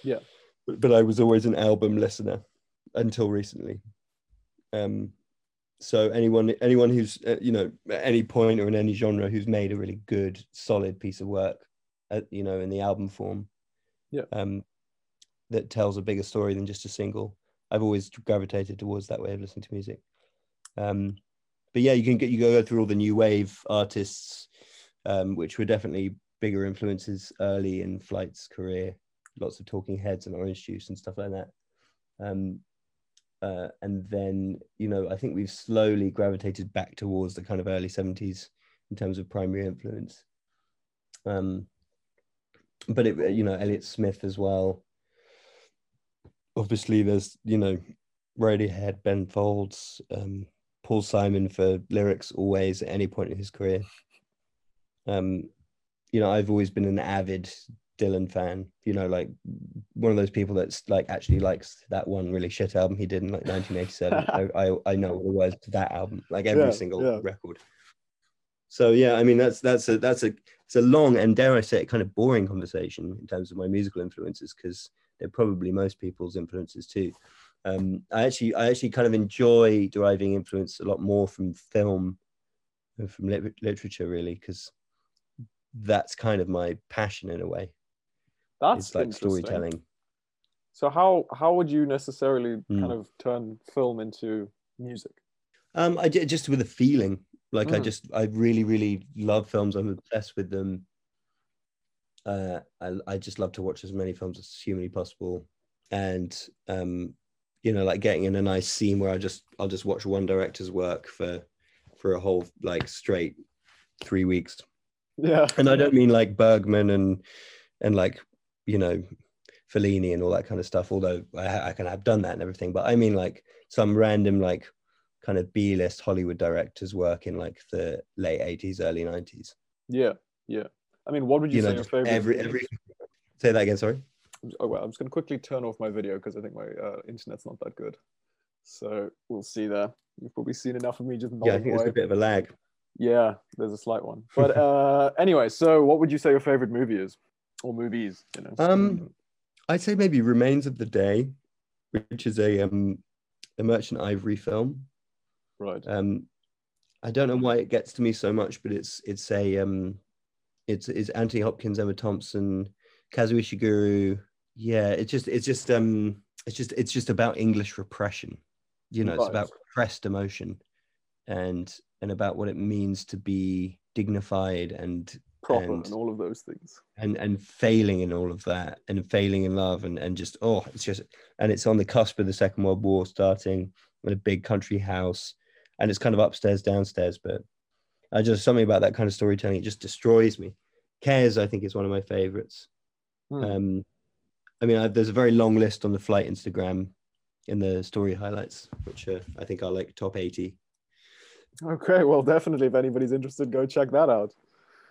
Yeah. 0.03 0.19
But, 0.67 0.79
but 0.79 0.93
I 0.93 1.01
was 1.01 1.19
always 1.19 1.45
an 1.45 1.55
album 1.55 1.97
listener 1.97 2.41
until 2.93 3.29
recently. 3.29 3.81
Um, 4.73 5.11
so 5.79 6.09
anyone 6.09 6.51
anyone 6.61 6.89
who's 6.89 7.19
uh, 7.27 7.37
you 7.41 7.51
know 7.51 7.71
at 7.89 8.03
any 8.03 8.23
point 8.23 8.59
or 8.59 8.67
in 8.67 8.75
any 8.75 8.93
genre 8.93 9.29
who's 9.29 9.47
made 9.47 9.71
a 9.71 9.77
really 9.77 9.99
good 10.05 10.43
solid 10.51 10.99
piece 10.99 11.21
of 11.21 11.27
work, 11.27 11.65
at, 12.11 12.25
you 12.31 12.43
know, 12.43 12.59
in 12.59 12.69
the 12.69 12.81
album 12.81 13.09
form, 13.09 13.47
Yeah. 14.15 14.23
um, 14.31 14.63
that 15.49 15.69
tells 15.69 15.97
a 15.97 16.01
bigger 16.01 16.23
story 16.23 16.53
than 16.53 16.65
just 16.65 16.85
a 16.85 16.89
single. 16.89 17.35
I've 17.71 17.83
always 17.83 18.09
gravitated 18.09 18.79
towards 18.79 19.07
that 19.07 19.21
way 19.21 19.33
of 19.33 19.41
listening 19.41 19.63
to 19.63 19.73
music. 19.73 19.99
Um, 20.77 21.15
but 21.73 21.81
yeah, 21.81 21.93
you 21.93 22.03
can 22.03 22.17
get 22.17 22.29
you 22.29 22.39
go 22.39 22.61
through 22.61 22.79
all 22.79 22.85
the 22.85 22.95
new 22.95 23.15
wave 23.15 23.59
artists, 23.69 24.47
um, 25.05 25.35
which 25.35 25.57
were 25.57 25.65
definitely 25.65 26.15
bigger 26.41 26.65
influences 26.65 27.31
early 27.39 27.81
in 27.81 27.99
Flyte's 27.99 28.47
career. 28.47 28.95
Lots 29.39 29.59
of 29.59 29.65
Talking 29.65 29.97
Heads 29.97 30.27
and 30.27 30.35
Orange 30.35 30.65
Juice 30.65 30.89
and 30.89 30.97
stuff 30.97 31.17
like 31.17 31.31
that. 31.31 31.49
Um, 32.21 32.59
uh, 33.41 33.67
and 33.81 34.09
then 34.09 34.59
you 34.77 34.87
know, 34.87 35.09
I 35.09 35.17
think 35.17 35.35
we've 35.35 35.51
slowly 35.51 36.09
gravitated 36.09 36.71
back 36.73 36.95
towards 36.95 37.33
the 37.33 37.41
kind 37.41 37.59
of 37.59 37.67
early 37.67 37.89
'70s 37.89 38.49
in 38.89 38.95
terms 38.95 39.17
of 39.17 39.29
primary 39.29 39.65
influence. 39.65 40.23
Um, 41.25 41.67
but 42.89 43.07
it, 43.07 43.31
you 43.31 43.43
know, 43.43 43.53
Elliott 43.55 43.83
Smith 43.83 44.23
as 44.23 44.37
well. 44.37 44.83
Obviously, 46.57 47.03
there's 47.03 47.37
you 47.43 47.57
know, 47.57 47.77
Radiohead, 48.39 49.03
Ben 49.03 49.25
Folds, 49.25 50.01
um, 50.15 50.45
Paul 50.83 51.01
Simon 51.01 51.49
for 51.49 51.79
lyrics 51.89 52.31
always 52.31 52.81
at 52.81 52.89
any 52.89 53.07
point 53.07 53.31
in 53.31 53.37
his 53.37 53.49
career. 53.51 53.81
Um, 55.07 55.49
you 56.11 56.19
know, 56.19 56.31
I've 56.31 56.49
always 56.49 56.69
been 56.69 56.85
an 56.85 56.99
avid 56.99 57.51
Dylan 57.99 58.31
fan. 58.31 58.67
You 58.85 58.93
know, 58.93 59.07
like 59.07 59.29
one 59.93 60.11
of 60.11 60.17
those 60.17 60.29
people 60.29 60.55
that's 60.55 60.83
like 60.87 61.05
actually 61.09 61.39
likes 61.39 61.83
that 61.89 62.07
one 62.07 62.31
really 62.31 62.49
shit 62.49 62.75
album 62.75 62.97
he 62.97 63.05
did 63.05 63.23
in 63.23 63.29
like 63.31 63.45
1987. 63.45 64.25
I, 64.29 64.49
I 64.67 64.91
I 64.93 64.95
know 64.95 65.13
all 65.13 65.23
the 65.23 65.31
words 65.31 65.57
to 65.63 65.71
that 65.71 65.91
album, 65.91 66.23
like 66.29 66.45
every 66.45 66.63
Yeah, 66.63 66.71
single 66.71 67.03
yeah. 67.03 67.19
record. 67.21 67.57
So 68.75 68.91
yeah, 68.91 69.13
I 69.13 69.23
mean 69.23 69.37
that's 69.37 69.61
that's 69.61 69.87
a 69.87 69.97
that's 69.97 70.23
a 70.23 70.33
it's 70.65 70.75
a 70.75 70.81
long 70.81 71.15
and 71.15 71.33
dare 71.33 71.55
I 71.55 71.61
say 71.61 71.81
it 71.81 71.85
kind 71.85 72.01
of 72.01 72.13
boring 72.13 72.45
conversation 72.45 73.17
in 73.21 73.25
terms 73.25 73.49
of 73.49 73.55
my 73.55 73.67
musical 73.69 74.01
influences 74.01 74.53
because 74.53 74.89
they're 75.17 75.29
probably 75.29 75.71
most 75.71 75.97
people's 75.97 76.35
influences 76.35 76.85
too. 76.85 77.13
Um, 77.63 78.03
I 78.11 78.23
actually 78.23 78.53
I 78.53 78.67
actually 78.69 78.89
kind 78.89 79.07
of 79.07 79.13
enjoy 79.13 79.87
deriving 79.87 80.33
influence 80.33 80.81
a 80.81 80.83
lot 80.83 80.99
more 80.99 81.25
from 81.25 81.53
film 81.53 82.17
than 82.97 83.07
from 83.07 83.29
lit- 83.29 83.61
literature 83.61 84.09
really 84.09 84.33
because 84.33 84.73
that's 85.75 86.13
kind 86.13 86.41
of 86.41 86.49
my 86.49 86.77
passion 86.89 87.29
in 87.29 87.39
a 87.39 87.47
way. 87.47 87.71
That's 88.59 88.87
it's 88.87 88.95
like 88.95 89.13
storytelling. 89.13 89.83
So 90.73 90.89
how 90.89 91.27
how 91.33 91.53
would 91.53 91.71
you 91.71 91.85
necessarily 91.85 92.61
Hmm. 92.67 92.81
kind 92.81 92.91
of 92.91 93.07
turn 93.19 93.57
film 93.73 94.01
into 94.01 94.51
music? 94.77 95.13
Um, 95.75 95.97
I 95.97 96.09
just 96.09 96.49
with 96.49 96.59
a 96.59 96.65
feeling. 96.65 97.23
Like 97.51 97.71
I 97.71 97.79
Mm. 97.79 97.83
just 97.83 98.09
I 98.13 98.23
really 98.23 98.63
really 98.63 99.07
love 99.15 99.49
films. 99.49 99.75
I'm 99.75 99.89
obsessed 99.89 100.35
with 100.35 100.49
them. 100.49 100.85
Uh, 102.25 102.59
I 102.81 102.91
I 103.07 103.17
just 103.17 103.39
love 103.39 103.51
to 103.53 103.61
watch 103.61 103.83
as 103.83 103.93
many 103.93 104.13
films 104.13 104.39
as 104.39 104.59
humanly 104.63 104.89
possible, 104.89 105.47
and 105.91 106.35
um, 106.67 107.13
you 107.61 107.71
know, 107.73 107.83
like 107.83 107.99
getting 108.01 108.23
in 108.23 108.35
a 108.35 108.41
nice 108.41 108.67
scene 108.67 108.99
where 108.99 109.11
I 109.11 109.17
just 109.17 109.43
I'll 109.59 109.67
just 109.67 109.85
watch 109.85 110.05
one 110.05 110.25
director's 110.25 110.71
work 110.71 111.07
for 111.07 111.45
for 111.97 112.13
a 112.13 112.19
whole 112.19 112.45
like 112.63 112.87
straight 112.87 113.35
three 114.03 114.25
weeks. 114.25 114.57
Yeah. 115.17 115.47
And 115.57 115.69
I 115.69 115.75
don't 115.75 115.93
mean 115.93 116.09
like 116.09 116.35
Bergman 116.35 116.89
and 116.89 117.23
and 117.81 117.95
like 117.95 118.19
you 118.65 118.77
know 118.79 119.03
Fellini 119.73 120.13
and 120.13 120.21
all 120.23 120.31
that 120.31 120.47
kind 120.47 120.59
of 120.59 120.65
stuff. 120.65 120.91
Although 120.91 121.23
I, 121.37 121.69
I 121.69 121.73
can 121.73 121.85
have 121.85 122.03
done 122.03 122.23
that 122.23 122.33
and 122.33 122.41
everything, 122.41 122.73
but 122.73 122.85
I 122.87 122.95
mean 122.95 123.13
like 123.13 123.43
some 123.69 123.95
random 123.95 124.41
like 124.41 124.67
kind 125.25 125.37
of 125.37 125.51
B-list 125.53 126.01
Hollywood 126.01 126.37
directors 126.37 126.93
work 126.93 127.25
in 127.27 127.37
like 127.37 127.59
the 127.71 128.01
late 128.17 128.41
eighties, 128.41 128.79
early 128.79 129.03
nineties. 129.03 129.55
Yeah. 129.89 130.13
Yeah. 130.47 130.67
I 131.07 131.11
mean, 131.11 131.27
what 131.27 131.41
would 131.41 131.51
you, 131.51 131.57
You 131.57 131.63
know, 131.63 131.69
say 131.69 131.75
your 131.75 131.83
favorite? 131.83 132.09
every 132.09 132.39
every. 132.39 132.67
Say 133.41 133.51
that 133.51 133.61
again. 133.61 133.77
Sorry. 133.77 133.99
Oh 134.59 134.67
well, 134.67 134.83
I'm 134.83 134.89
just 134.89 134.99
gonna 134.99 135.09
quickly 135.09 135.37
turn 135.37 135.63
off 135.63 135.75
my 135.79 135.89
video 135.89 136.15
because 136.15 136.35
I 136.35 136.41
think 136.41 136.53
my 136.53 136.65
uh, 136.65 136.97
internet's 137.07 137.45
not 137.45 137.59
that 137.61 137.75
good. 137.75 137.97
So 138.63 139.09
we'll 139.29 139.43
see 139.43 139.67
there. 139.67 139.93
You've 140.21 140.33
probably 140.33 140.53
seen 140.53 140.75
enough 140.75 140.99
of 140.99 141.05
me 141.05 141.17
just 141.17 141.33
Yeah, 141.43 141.53
I 141.53 141.59
think 141.59 141.75
there's 141.75 141.89
a 141.89 141.93
bit 141.93 142.05
of 142.05 142.11
a 142.11 142.15
lag. 142.15 142.53
Yeah, 142.97 143.35
there's 143.57 143.73
a 143.73 143.77
slight 143.77 144.03
one. 144.03 144.23
But 144.35 144.55
uh, 144.57 145.11
anyway, 145.17 145.49
so 145.49 145.83
what 145.83 145.99
would 145.99 146.11
you 146.11 146.17
say 146.17 146.29
your 146.29 146.39
favorite 146.39 146.71
movie 146.71 146.95
is, 146.95 147.17
or 147.63 147.73
movies? 147.73 148.23
You 148.37 148.43
know. 148.43 148.53
Um, 148.59 149.09
I'd 149.67 149.81
say 149.81 149.95
maybe 149.95 150.21
Remains 150.21 150.67
of 150.67 150.77
the 150.77 150.85
Day, 150.85 151.29
which 151.91 152.27
is 152.27 152.39
a 152.39 152.61
um 152.61 152.99
a 153.57 153.63
Merchant 153.63 154.01
Ivory 154.01 154.35
film. 154.35 154.85
Right. 155.59 155.83
Um, 155.87 156.25
I 157.03 157.11
don't 157.11 157.27
know 157.27 157.37
why 157.37 157.57
it 157.57 157.69
gets 157.69 157.93
to 157.93 158.01
me 158.01 158.11
so 158.13 158.33
much, 158.33 158.63
but 158.63 158.71
it's 158.71 159.01
it's 159.05 159.29
a 159.31 159.57
um, 159.59 159.95
it's 160.67 160.89
it's 160.89 161.09
Anthony 161.09 161.41
Hopkins, 161.41 161.79
Emma 161.79 161.93
Thompson, 161.93 162.67
Kazuo 163.13 163.39
Ishiguro. 163.39 164.19
Yeah, 164.55 164.89
it's 164.89 165.11
just 165.11 165.27
it's 165.27 165.45
just 165.45 165.69
um 165.69 166.17
it's 166.47 166.55
just 166.55 166.73
it's 166.77 166.91
just 166.91 167.09
about 167.09 167.37
English 167.37 167.77
repression. 167.77 168.37
You 168.91 169.03
know, 169.03 169.13
it's 169.13 169.27
about 169.27 169.49
repressed 169.67 170.05
emotion, 170.05 170.59
and 171.27 171.73
and 172.01 172.11
about 172.11 172.37
what 172.37 172.47
it 172.49 172.55
means 172.57 173.05
to 173.05 173.17
be 173.17 173.79
dignified 173.93 174.71
and 174.71 175.17
Proper 175.43 175.73
and- 175.73 175.85
and 175.85 175.93
all 175.93 176.09
of 176.11 176.17
those 176.17 176.41
things. 176.41 176.81
and 176.97 177.17
and 177.17 177.39
failing 177.41 177.99
in 178.01 178.11
all 178.11 178.31
of 178.31 178.43
that 178.45 178.79
and 178.87 179.09
failing 179.11 179.43
in 179.43 179.55
love 179.55 179.83
and 179.83 179.99
and 179.99 180.17
just 180.17 180.37
oh 180.41 180.65
it's 180.73 180.83
just 180.83 181.01
and 181.39 181.51
it's 181.51 181.67
on 181.67 181.77
the 181.77 181.85
cusp 181.85 182.17
of 182.19 182.25
the 182.25 182.33
second 182.33 182.63
world 182.63 182.81
war 182.81 183.05
starting 183.05 183.71
in 184.03 184.13
a 184.13 184.15
big 184.15 184.43
country 184.43 184.77
house 184.79 185.35
and 185.79 185.89
it's 185.89 185.99
kind 185.99 186.15
of 186.15 186.19
upstairs 186.19 186.61
downstairs 186.61 187.17
but 187.17 187.41
i 188.13 188.21
just 188.21 188.43
something 188.43 188.63
about 188.63 188.81
that 188.81 188.93
kind 188.93 189.07
of 189.07 189.13
storytelling 189.13 189.57
it 189.57 189.63
just 189.63 189.79
destroys 189.79 190.39
me 190.39 190.53
cares 191.01 191.37
i 191.37 191.47
think 191.47 191.63
is 191.63 191.75
one 191.75 191.85
of 191.85 191.91
my 191.91 192.01
favorites 192.01 192.67
Hmm. 193.31 193.43
um 193.43 193.83
i 194.61 194.67
mean 194.67 194.77
I, 194.77 194.87
there's 194.87 195.09
a 195.09 195.13
very 195.13 195.31
long 195.31 195.55
list 195.55 195.83
on 195.83 195.91
the 195.91 195.97
Flyte 195.97 196.29
instagram 196.29 196.89
in 197.47 197.57
the 197.57 197.83
story 197.83 198.13
highlights 198.13 198.69
which 198.83 199.07
uh, 199.07 199.19
i 199.39 199.43
think 199.45 199.63
are 199.63 199.71
like 199.71 199.95
top 199.95 200.15
80 200.15 200.55
Okay, 201.63 202.03
well, 202.03 202.21
definitely, 202.21 202.67
if 202.67 202.75
anybody's 202.75 203.11
interested, 203.11 203.51
go 203.51 203.65
check 203.65 203.91
that 203.91 204.09
out. 204.09 204.33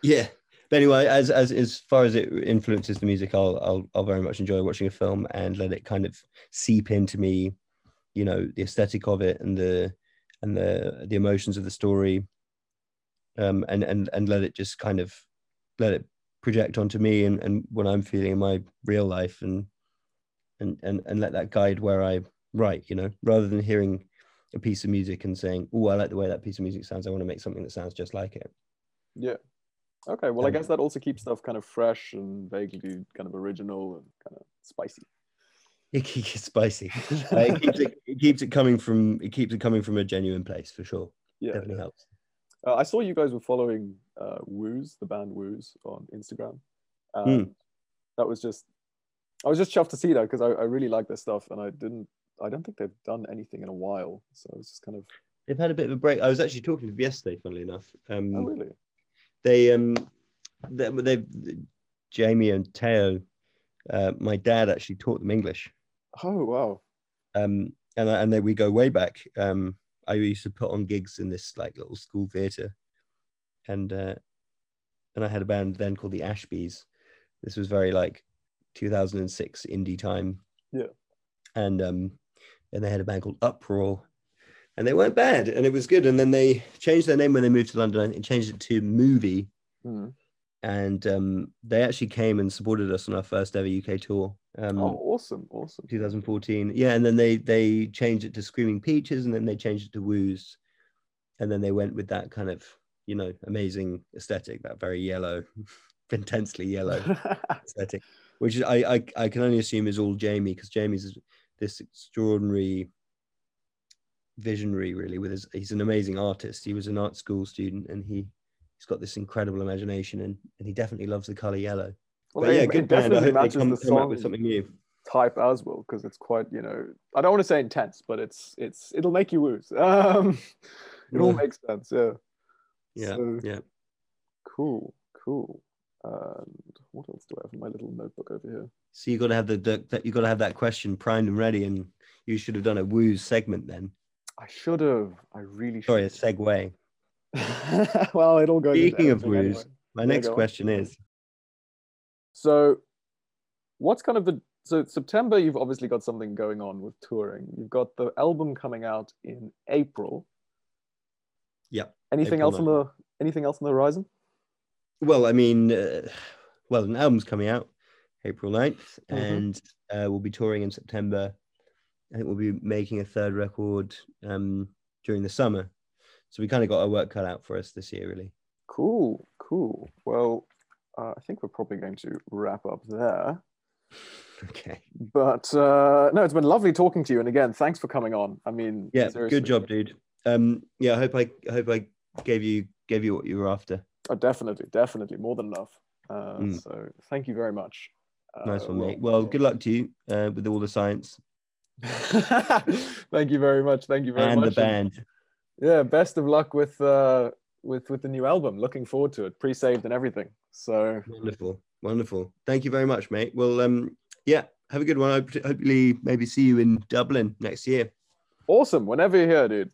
Yeah. 0.02 0.28
But 0.70 0.76
anyway, 0.76 1.06
as 1.06 1.30
as 1.30 1.52
as 1.52 1.80
far 1.90 2.04
as 2.04 2.14
it 2.14 2.32
influences 2.32 2.98
the 2.98 3.06
music, 3.06 3.34
I'll 3.34 3.58
I'll 3.62 3.88
I'll 3.94 4.04
very 4.04 4.22
much 4.22 4.40
enjoy 4.40 4.62
watching 4.62 4.86
a 4.86 4.90
film 4.90 5.26
and 5.32 5.58
let 5.58 5.72
it 5.72 5.84
kind 5.84 6.06
of 6.06 6.16
seep 6.50 6.90
into 6.90 7.18
me, 7.18 7.52
you 8.14 8.24
know, 8.24 8.48
the 8.56 8.62
aesthetic 8.62 9.06
of 9.06 9.20
it 9.20 9.40
and 9.40 9.56
the 9.56 9.92
and 10.44 10.56
the 10.56 11.06
the 11.08 11.16
emotions 11.16 11.56
of 11.58 11.64
the 11.64 11.72
story. 11.72 12.26
Um 13.36 13.64
and 13.68 13.82
and 13.82 14.08
and 14.12 14.28
let 14.28 14.42
it 14.42 14.54
just 14.54 14.78
kind 14.78 15.00
of 15.00 15.14
let 15.78 15.92
it 15.92 16.06
project 16.42 16.78
onto 16.78 16.98
me 16.98 17.24
and, 17.24 17.42
and 17.42 17.64
what 17.70 17.86
I'm 17.86 18.02
feeling 18.02 18.32
in 18.32 18.38
my 18.38 18.62
real 18.84 19.06
life 19.06 19.42
and 19.42 19.66
and 20.60 20.80
and 20.84 21.02
and 21.06 21.20
let 21.20 21.32
that 21.32 21.50
guide 21.50 21.80
where 21.80 22.02
I 22.02 22.22
write, 22.54 22.90
you 22.90 22.96
know, 22.96 23.10
rather 23.22 23.48
than 23.48 23.60
hearing 23.62 24.08
a 24.54 24.60
piece 24.60 24.84
of 24.84 24.90
music 24.90 25.24
and 25.24 25.38
saying, 25.38 25.68
Oh, 25.72 25.88
I 25.88 25.96
like 25.96 26.10
the 26.10 26.16
way 26.16 26.28
that 26.28 26.42
piece 26.42 26.58
of 26.58 26.64
music 26.64 26.84
sounds. 26.84 27.06
I 27.06 27.10
want 27.10 27.22
to 27.22 27.26
make 27.26 27.40
something 27.40 27.62
that 27.64 27.72
sounds 27.72 27.94
just 27.94 28.14
like 28.14 28.36
it. 28.36 28.52
Yeah. 29.14 29.36
Okay, 30.08 30.30
well, 30.30 30.46
I 30.46 30.50
Um, 30.50 30.52
guess 30.52 30.68
that 30.68 30.80
also 30.80 31.00
keeps 31.00 31.22
stuff 31.22 31.42
kind 31.42 31.58
of 31.58 31.64
fresh 31.64 32.14
and 32.14 32.50
vaguely 32.50 33.06
kind 33.16 33.28
of 33.28 33.34
original 33.34 33.96
and 33.98 34.06
kind 34.24 34.36
of 34.38 34.46
spicy. 34.62 35.02
It 35.98 36.04
keeps 36.04 36.34
it 36.34 36.40
spicy. 36.42 36.90
Uh, 37.30 37.36
it 37.38 37.62
keeps 37.62 37.78
it, 37.78 37.94
it 38.04 38.18
keeps 38.20 38.42
it 38.42 38.50
coming 38.50 38.78
from 38.78 39.20
it 39.22 39.30
keeps 39.30 39.54
it 39.54 39.60
coming 39.60 39.80
from 39.80 39.96
a 39.96 40.02
genuine 40.04 40.42
place 40.42 40.72
for 40.72 40.82
sure. 40.84 41.08
Yeah. 41.38 41.52
Definitely 41.52 41.76
helps. 41.78 42.06
Uh, 42.66 42.74
I 42.74 42.82
saw 42.82 42.98
you 43.00 43.14
guys 43.14 43.30
were 43.30 43.38
following 43.40 43.94
uh, 44.20 44.38
Woos, 44.44 44.96
the 44.98 45.06
band 45.06 45.30
Woos, 45.30 45.76
on 45.84 46.08
Instagram. 46.12 46.58
Um, 47.14 47.24
Hmm. 47.24 47.42
That 48.18 48.26
was 48.26 48.40
just, 48.42 48.64
I 49.44 49.48
was 49.48 49.58
just 49.58 49.72
chuffed 49.72 49.90
to 49.90 49.96
see 49.96 50.12
that 50.14 50.22
because 50.22 50.40
I, 50.40 50.46
I 50.46 50.64
really 50.64 50.88
like 50.88 51.06
their 51.06 51.16
stuff, 51.16 51.46
and 51.50 51.60
I 51.60 51.70
didn't, 51.70 52.08
I 52.42 52.48
don't 52.48 52.64
think 52.64 52.76
they've 52.78 53.02
done 53.04 53.26
anything 53.30 53.62
in 53.62 53.68
a 53.68 53.72
while, 53.72 54.22
so 54.32 54.50
it's 54.58 54.70
just 54.70 54.82
kind 54.82 54.96
of 54.96 55.04
they've 55.46 55.58
had 55.58 55.70
a 55.70 55.74
bit 55.74 55.86
of 55.86 55.92
a 55.92 55.96
break. 55.96 56.20
I 56.20 56.28
was 56.28 56.40
actually 56.40 56.62
talking 56.62 56.88
to 56.88 56.92
them 56.92 57.00
yesterday, 57.00 57.38
funnily 57.42 57.62
enough. 57.62 57.86
Um, 58.08 58.34
Oh, 58.34 58.42
really? 58.42 58.70
they 59.44 59.72
um 59.72 59.94
they 60.70 60.88
they 60.90 61.22
Jamie 62.10 62.50
and 62.50 62.72
Teo, 62.74 63.20
uh, 63.90 64.12
my 64.18 64.36
dad 64.36 64.68
actually 64.68 64.96
taught 64.96 65.20
them 65.20 65.30
English. 65.30 65.70
Oh, 66.22 66.44
wow. 66.44 66.80
Um 67.34 67.72
and 67.96 68.08
and 68.08 68.32
then 68.32 68.42
we 68.44 68.54
go 68.54 68.70
way 68.70 68.88
back. 68.88 69.20
Um 69.36 69.76
I 70.06 70.14
used 70.14 70.42
to 70.44 70.50
put 70.50 70.70
on 70.70 70.84
gigs 70.86 71.18
in 71.18 71.30
this 71.30 71.56
like 71.56 71.76
little 71.78 71.96
school 71.96 72.28
theatre. 72.32 72.74
And 73.68 73.92
uh 73.92 74.14
and 75.16 75.24
I 75.24 75.28
had 75.28 75.42
a 75.42 75.46
band 75.46 75.76
then 75.76 75.96
called 75.96 76.12
the 76.12 76.20
Ashbees. 76.20 76.84
This 77.42 77.56
was 77.56 77.68
very 77.68 77.92
like 77.92 78.24
2006 78.74 79.66
indie 79.70 79.98
time. 79.98 80.40
Yeah. 80.72 80.88
And 81.54 81.80
um 81.82 82.12
and 82.72 82.82
they 82.82 82.90
had 82.90 83.00
a 83.00 83.04
band 83.04 83.22
called 83.22 83.38
Uproar. 83.42 84.02
And 84.76 84.86
they 84.86 84.94
weren't 84.94 85.14
bad 85.14 85.48
and 85.48 85.64
it 85.64 85.72
was 85.72 85.86
good. 85.86 86.04
And 86.04 86.18
then 86.18 86.32
they 86.32 86.64
changed 86.80 87.06
their 87.06 87.16
name 87.16 87.32
when 87.32 87.44
they 87.44 87.48
moved 87.48 87.70
to 87.70 87.78
London 87.78 88.12
and 88.12 88.24
changed 88.24 88.50
it 88.50 88.60
to 88.60 88.80
Movie 88.80 89.48
Hmm. 89.84 90.08
and 90.62 91.06
um, 91.06 91.52
they 91.62 91.82
actually 91.82 92.06
came 92.06 92.40
and 92.40 92.50
supported 92.50 92.90
us 92.90 93.06
on 93.06 93.14
our 93.14 93.22
first 93.22 93.54
ever 93.54 93.68
UK 93.68 94.00
tour, 94.00 94.34
um, 94.58 94.78
Oh, 94.78 95.00
awesome. 95.02 95.46
Awesome. 95.50 95.86
2014. 95.88 96.72
Yeah, 96.74 96.94
and 96.94 97.04
then 97.04 97.16
they 97.16 97.36
they 97.36 97.86
changed 97.88 98.24
it 98.24 98.34
to 98.34 98.42
Screaming 98.42 98.80
Peaches, 98.80 99.24
and 99.24 99.34
then 99.34 99.44
they 99.44 99.56
changed 99.56 99.86
it 99.86 99.92
to 99.92 100.02
Woos, 100.02 100.56
and 101.40 101.50
then 101.50 101.60
they 101.60 101.72
went 101.72 101.94
with 101.94 102.08
that 102.08 102.30
kind 102.30 102.50
of 102.50 102.62
you 103.06 103.14
know 103.14 103.32
amazing 103.46 104.04
aesthetic, 104.16 104.62
that 104.62 104.80
very 104.80 105.00
yellow, 105.00 105.42
intensely 106.12 106.66
yellow 106.66 107.02
aesthetic, 107.64 108.02
which 108.38 108.56
is 108.56 108.62
I 108.62 108.76
I, 108.94 109.04
I 109.16 109.28
can 109.28 109.42
only 109.42 109.58
assume 109.58 109.88
is 109.88 109.98
all 109.98 110.14
Jamie 110.14 110.54
because 110.54 110.68
Jamie's 110.68 111.16
this 111.58 111.80
extraordinary 111.80 112.88
visionary 114.38 114.94
really 114.94 115.18
with 115.18 115.30
his 115.30 115.46
he's 115.52 115.70
an 115.70 115.80
amazing 115.80 116.18
artist 116.18 116.64
he 116.64 116.74
was 116.74 116.88
an 116.88 116.98
art 116.98 117.16
school 117.16 117.46
student 117.46 117.86
and 117.88 118.04
he 118.04 118.26
he's 118.76 118.86
got 118.86 119.00
this 119.00 119.16
incredible 119.16 119.62
imagination 119.62 120.22
and, 120.22 120.36
and 120.58 120.66
he 120.66 120.74
definitely 120.74 121.06
loves 121.06 121.28
the 121.28 121.34
color 121.34 121.56
yellow 121.56 121.92
well, 122.34 122.46
but 122.46 122.54
yeah 122.54 122.62
it- 122.62 122.70
good 122.70 122.88
band 122.88 123.04
i 123.04 123.08
definitely 123.08 123.16
hope 123.16 123.24
they 123.24 123.32
matches 123.42 123.56
come, 123.56 123.70
the 123.70 123.76
come 123.76 123.96
up 123.96 124.08
with 124.08 124.18
song 124.18 124.22
something 124.24 124.42
new 124.42 124.68
type 125.10 125.36
as 125.38 125.62
well 125.64 125.84
because 125.86 126.04
it's 126.04 126.16
quite 126.16 126.46
you 126.50 126.62
know 126.62 126.86
I 127.14 127.20
don't 127.20 127.30
want 127.32 127.40
to 127.40 127.44
say 127.46 127.60
intense, 127.60 128.02
but 128.06 128.18
it's 128.18 128.54
it's 128.58 128.90
it'll 128.94 129.10
make 129.10 129.32
you 129.32 129.42
lose. 129.42 129.70
Um, 129.76 130.38
it 131.12 131.20
all 131.20 131.32
makes 131.32 131.58
sense. 131.66 131.90
Yeah. 131.92 132.12
yeah 132.96 133.06
So- 133.16 133.40
yeah 133.42 133.58
Cool. 134.56 134.94
Cool. 135.24 135.60
And 136.04 136.76
what 136.92 137.08
else 137.08 137.24
do 137.28 137.34
I 137.38 137.46
have 137.46 137.52
in 137.54 137.60
my 137.60 137.68
little 137.68 137.92
notebook 137.96 138.30
over 138.30 138.40
here? 138.48 138.68
so 138.92 139.10
you 139.10 139.18
got 139.18 139.26
to 139.28 139.34
have 139.34 139.46
the, 139.46 139.56
the 139.56 139.84
that 139.90 140.04
you 140.06 140.12
got 140.12 140.20
to 140.22 140.28
have 140.28 140.38
that 140.38 140.54
question 140.54 140.96
primed 140.96 141.28
and 141.28 141.36
ready 141.36 141.64
and 141.64 141.86
you 142.26 142.36
should 142.38 142.54
have 142.54 142.64
done 142.64 142.78
a 142.78 142.84
woos 142.84 143.22
segment 143.22 143.66
then 143.66 143.90
I 144.38 144.46
should 144.48 144.80
have. 144.80 145.12
I 145.34 145.40
really 145.40 145.80
should. 145.82 145.86
sorry 145.86 146.04
a 146.04 146.08
segue 146.08 146.72
well, 148.14 148.38
it'll 148.38 148.60
go. 148.60 148.72
Speaking 148.72 149.10
of 149.10 149.22
editing 149.24 149.34
anyway. 149.48 149.62
my 149.94 150.02
Yeah, 150.02 150.06
next 150.06 150.28
on. 150.28 150.34
question 150.34 150.68
is 150.68 150.96
So, 152.34 152.78
what's 153.78 154.02
kind 154.02 154.18
of 154.18 154.24
the 154.26 154.40
so 154.64 154.84
September? 154.84 155.38
You've 155.38 155.56
obviously 155.56 155.88
got 155.88 156.02
something 156.04 156.34
going 156.34 156.60
on 156.60 156.80
with 156.82 156.94
touring. 157.00 157.46
You've 157.56 157.70
got 157.70 157.96
the 157.96 158.10
album 158.18 158.54
coming 158.54 158.84
out 158.84 159.12
in 159.22 159.50
April. 159.68 160.26
Yeah. 161.70 161.84
Anything 162.12 162.40
April 162.40 162.50
else 162.50 162.58
on 162.58 162.64
the 162.66 162.90
anything 163.20 163.44
else 163.44 163.58
on 163.62 163.66
the 163.66 163.72
horizon? 163.72 164.04
well 165.00 165.26
i 165.26 165.32
mean 165.32 165.72
uh, 165.72 166.06
well 166.70 166.84
an 166.84 166.94
album's 166.96 167.24
coming 167.24 167.48
out 167.48 167.68
april 168.24 168.50
9th 168.52 168.98
Mhm. 169.10 169.18
and 169.18 169.60
uh, 169.92 170.06
we'll 170.08 170.20
be 170.20 170.30
touring 170.30 170.62
in 170.62 170.70
september 170.70 171.34
i 172.12 172.16
think 172.16 172.26
we'll 172.26 172.36
be 172.36 172.52
making 172.62 173.00
a 173.00 173.04
third 173.04 173.34
record 173.34 173.94
um, 174.24 174.68
during 175.04 175.22
the 175.22 175.28
summer 175.28 175.68
so 176.30 176.42
we 176.42 176.48
kind 176.48 176.62
of 176.62 176.68
got 176.68 176.80
our 176.80 176.88
work 176.88 177.10
cut 177.10 177.26
out 177.26 177.44
for 177.44 177.58
us 177.58 177.72
this 177.72 177.92
year 177.92 178.08
really 178.08 178.30
Cool, 178.66 179.28
cool. 179.38 179.90
Well, 180.04 180.46
uh, 180.98 181.12
I 181.16 181.20
think 181.26 181.42
we're 181.42 181.48
probably 181.48 181.78
going 181.78 181.96
to 181.96 182.18
wrap 182.30 182.64
up 182.66 182.82
there. 182.88 183.42
okay 184.44 184.80
But 185.12 185.52
uh, 185.54 186.10
no, 186.12 186.22
it's 186.22 186.34
been 186.34 186.44
lovely 186.44 186.72
talking 186.72 187.04
to 187.04 187.12
you. 187.12 187.20
And 187.20 187.28
again, 187.28 187.52
thanks 187.52 187.78
for 187.78 187.88
coming 187.88 188.14
on. 188.14 188.40
I 188.46 188.50
mean, 188.50 188.90
yeah 188.92 189.08
seriously. 189.08 189.40
good 189.40 189.46
job 189.46 189.66
dude 189.66 189.94
um 190.26 190.62
yeah 190.78 190.94
i 190.94 190.96
hope 190.96 191.14
i 191.14 191.28
I 191.48 191.52
hope 191.52 191.68
i 191.68 191.86
gave 192.24 192.42
you 192.42 192.66
gave 192.88 193.04
you 193.04 193.14
what 193.14 193.26
you 193.26 193.38
were 193.38 193.48
after 193.48 193.84
Oh, 194.10 194.14
definitely, 194.14 194.66
definitely, 194.70 195.16
more 195.16 195.34
than 195.34 195.46
enough. 195.46 195.70
Uh, 196.10 196.38
Mm. 196.38 196.62
So 196.62 196.88
thank 197.08 197.26
you 197.26 197.34
very 197.34 197.52
much. 197.54 197.90
nice 198.44 198.62
Uh, 198.62 198.66
one 198.74 198.80
mate 198.80 198.98
well 199.00 199.22
good 199.24 199.40
luck 199.40 199.58
to 199.60 199.70
you 199.70 199.90
uh, 200.10 200.30
with 200.34 200.46
all 200.46 200.60
the 200.60 200.68
science 200.68 201.18
thank 201.82 203.30
you 203.30 203.38
very 203.38 203.62
much. 203.62 203.86
Thank 203.86 204.06
you 204.06 204.12
very 204.12 204.30
and 204.30 204.40
much. 204.40 204.46
And 204.46 204.52
the 204.52 204.60
band 204.60 205.04
yeah, 205.60 205.82
best 205.82 206.18
of 206.18 206.26
luck 206.26 206.54
with 206.54 206.80
uh, 206.80 207.30
with 207.64 207.90
with 207.90 208.02
the 208.02 208.08
new 208.08 208.26
album. 208.26 208.58
Looking 208.58 208.84
forward 208.84 209.12
to 209.14 209.24
it. 209.26 209.38
Pre-saved 209.38 209.84
and 209.84 209.92
everything. 209.92 210.28
So 210.52 211.02
wonderful 211.08 211.60
wonderful 211.82 212.32
thank 212.46 212.64
you 212.64 212.70
very 212.70 212.86
much 212.86 213.10
mate 213.10 213.30
well 213.34 213.60
um 213.60 213.94
yeah 214.24 214.44
have 214.70 214.80
a 214.80 214.84
good 214.86 214.96
one 214.96 215.10
I 215.10 215.14
hope 215.16 215.34
hopefully 215.44 215.98
maybe 216.02 216.24
see 216.24 216.40
you 216.40 216.58
in 216.58 216.82
dublin 216.88 217.36
next 217.40 217.66
year 217.66 217.92
awesome. 218.46 218.86
Whenever 218.86 219.16
you're 219.16 219.28
here, 219.28 219.48
dude. 219.48 219.70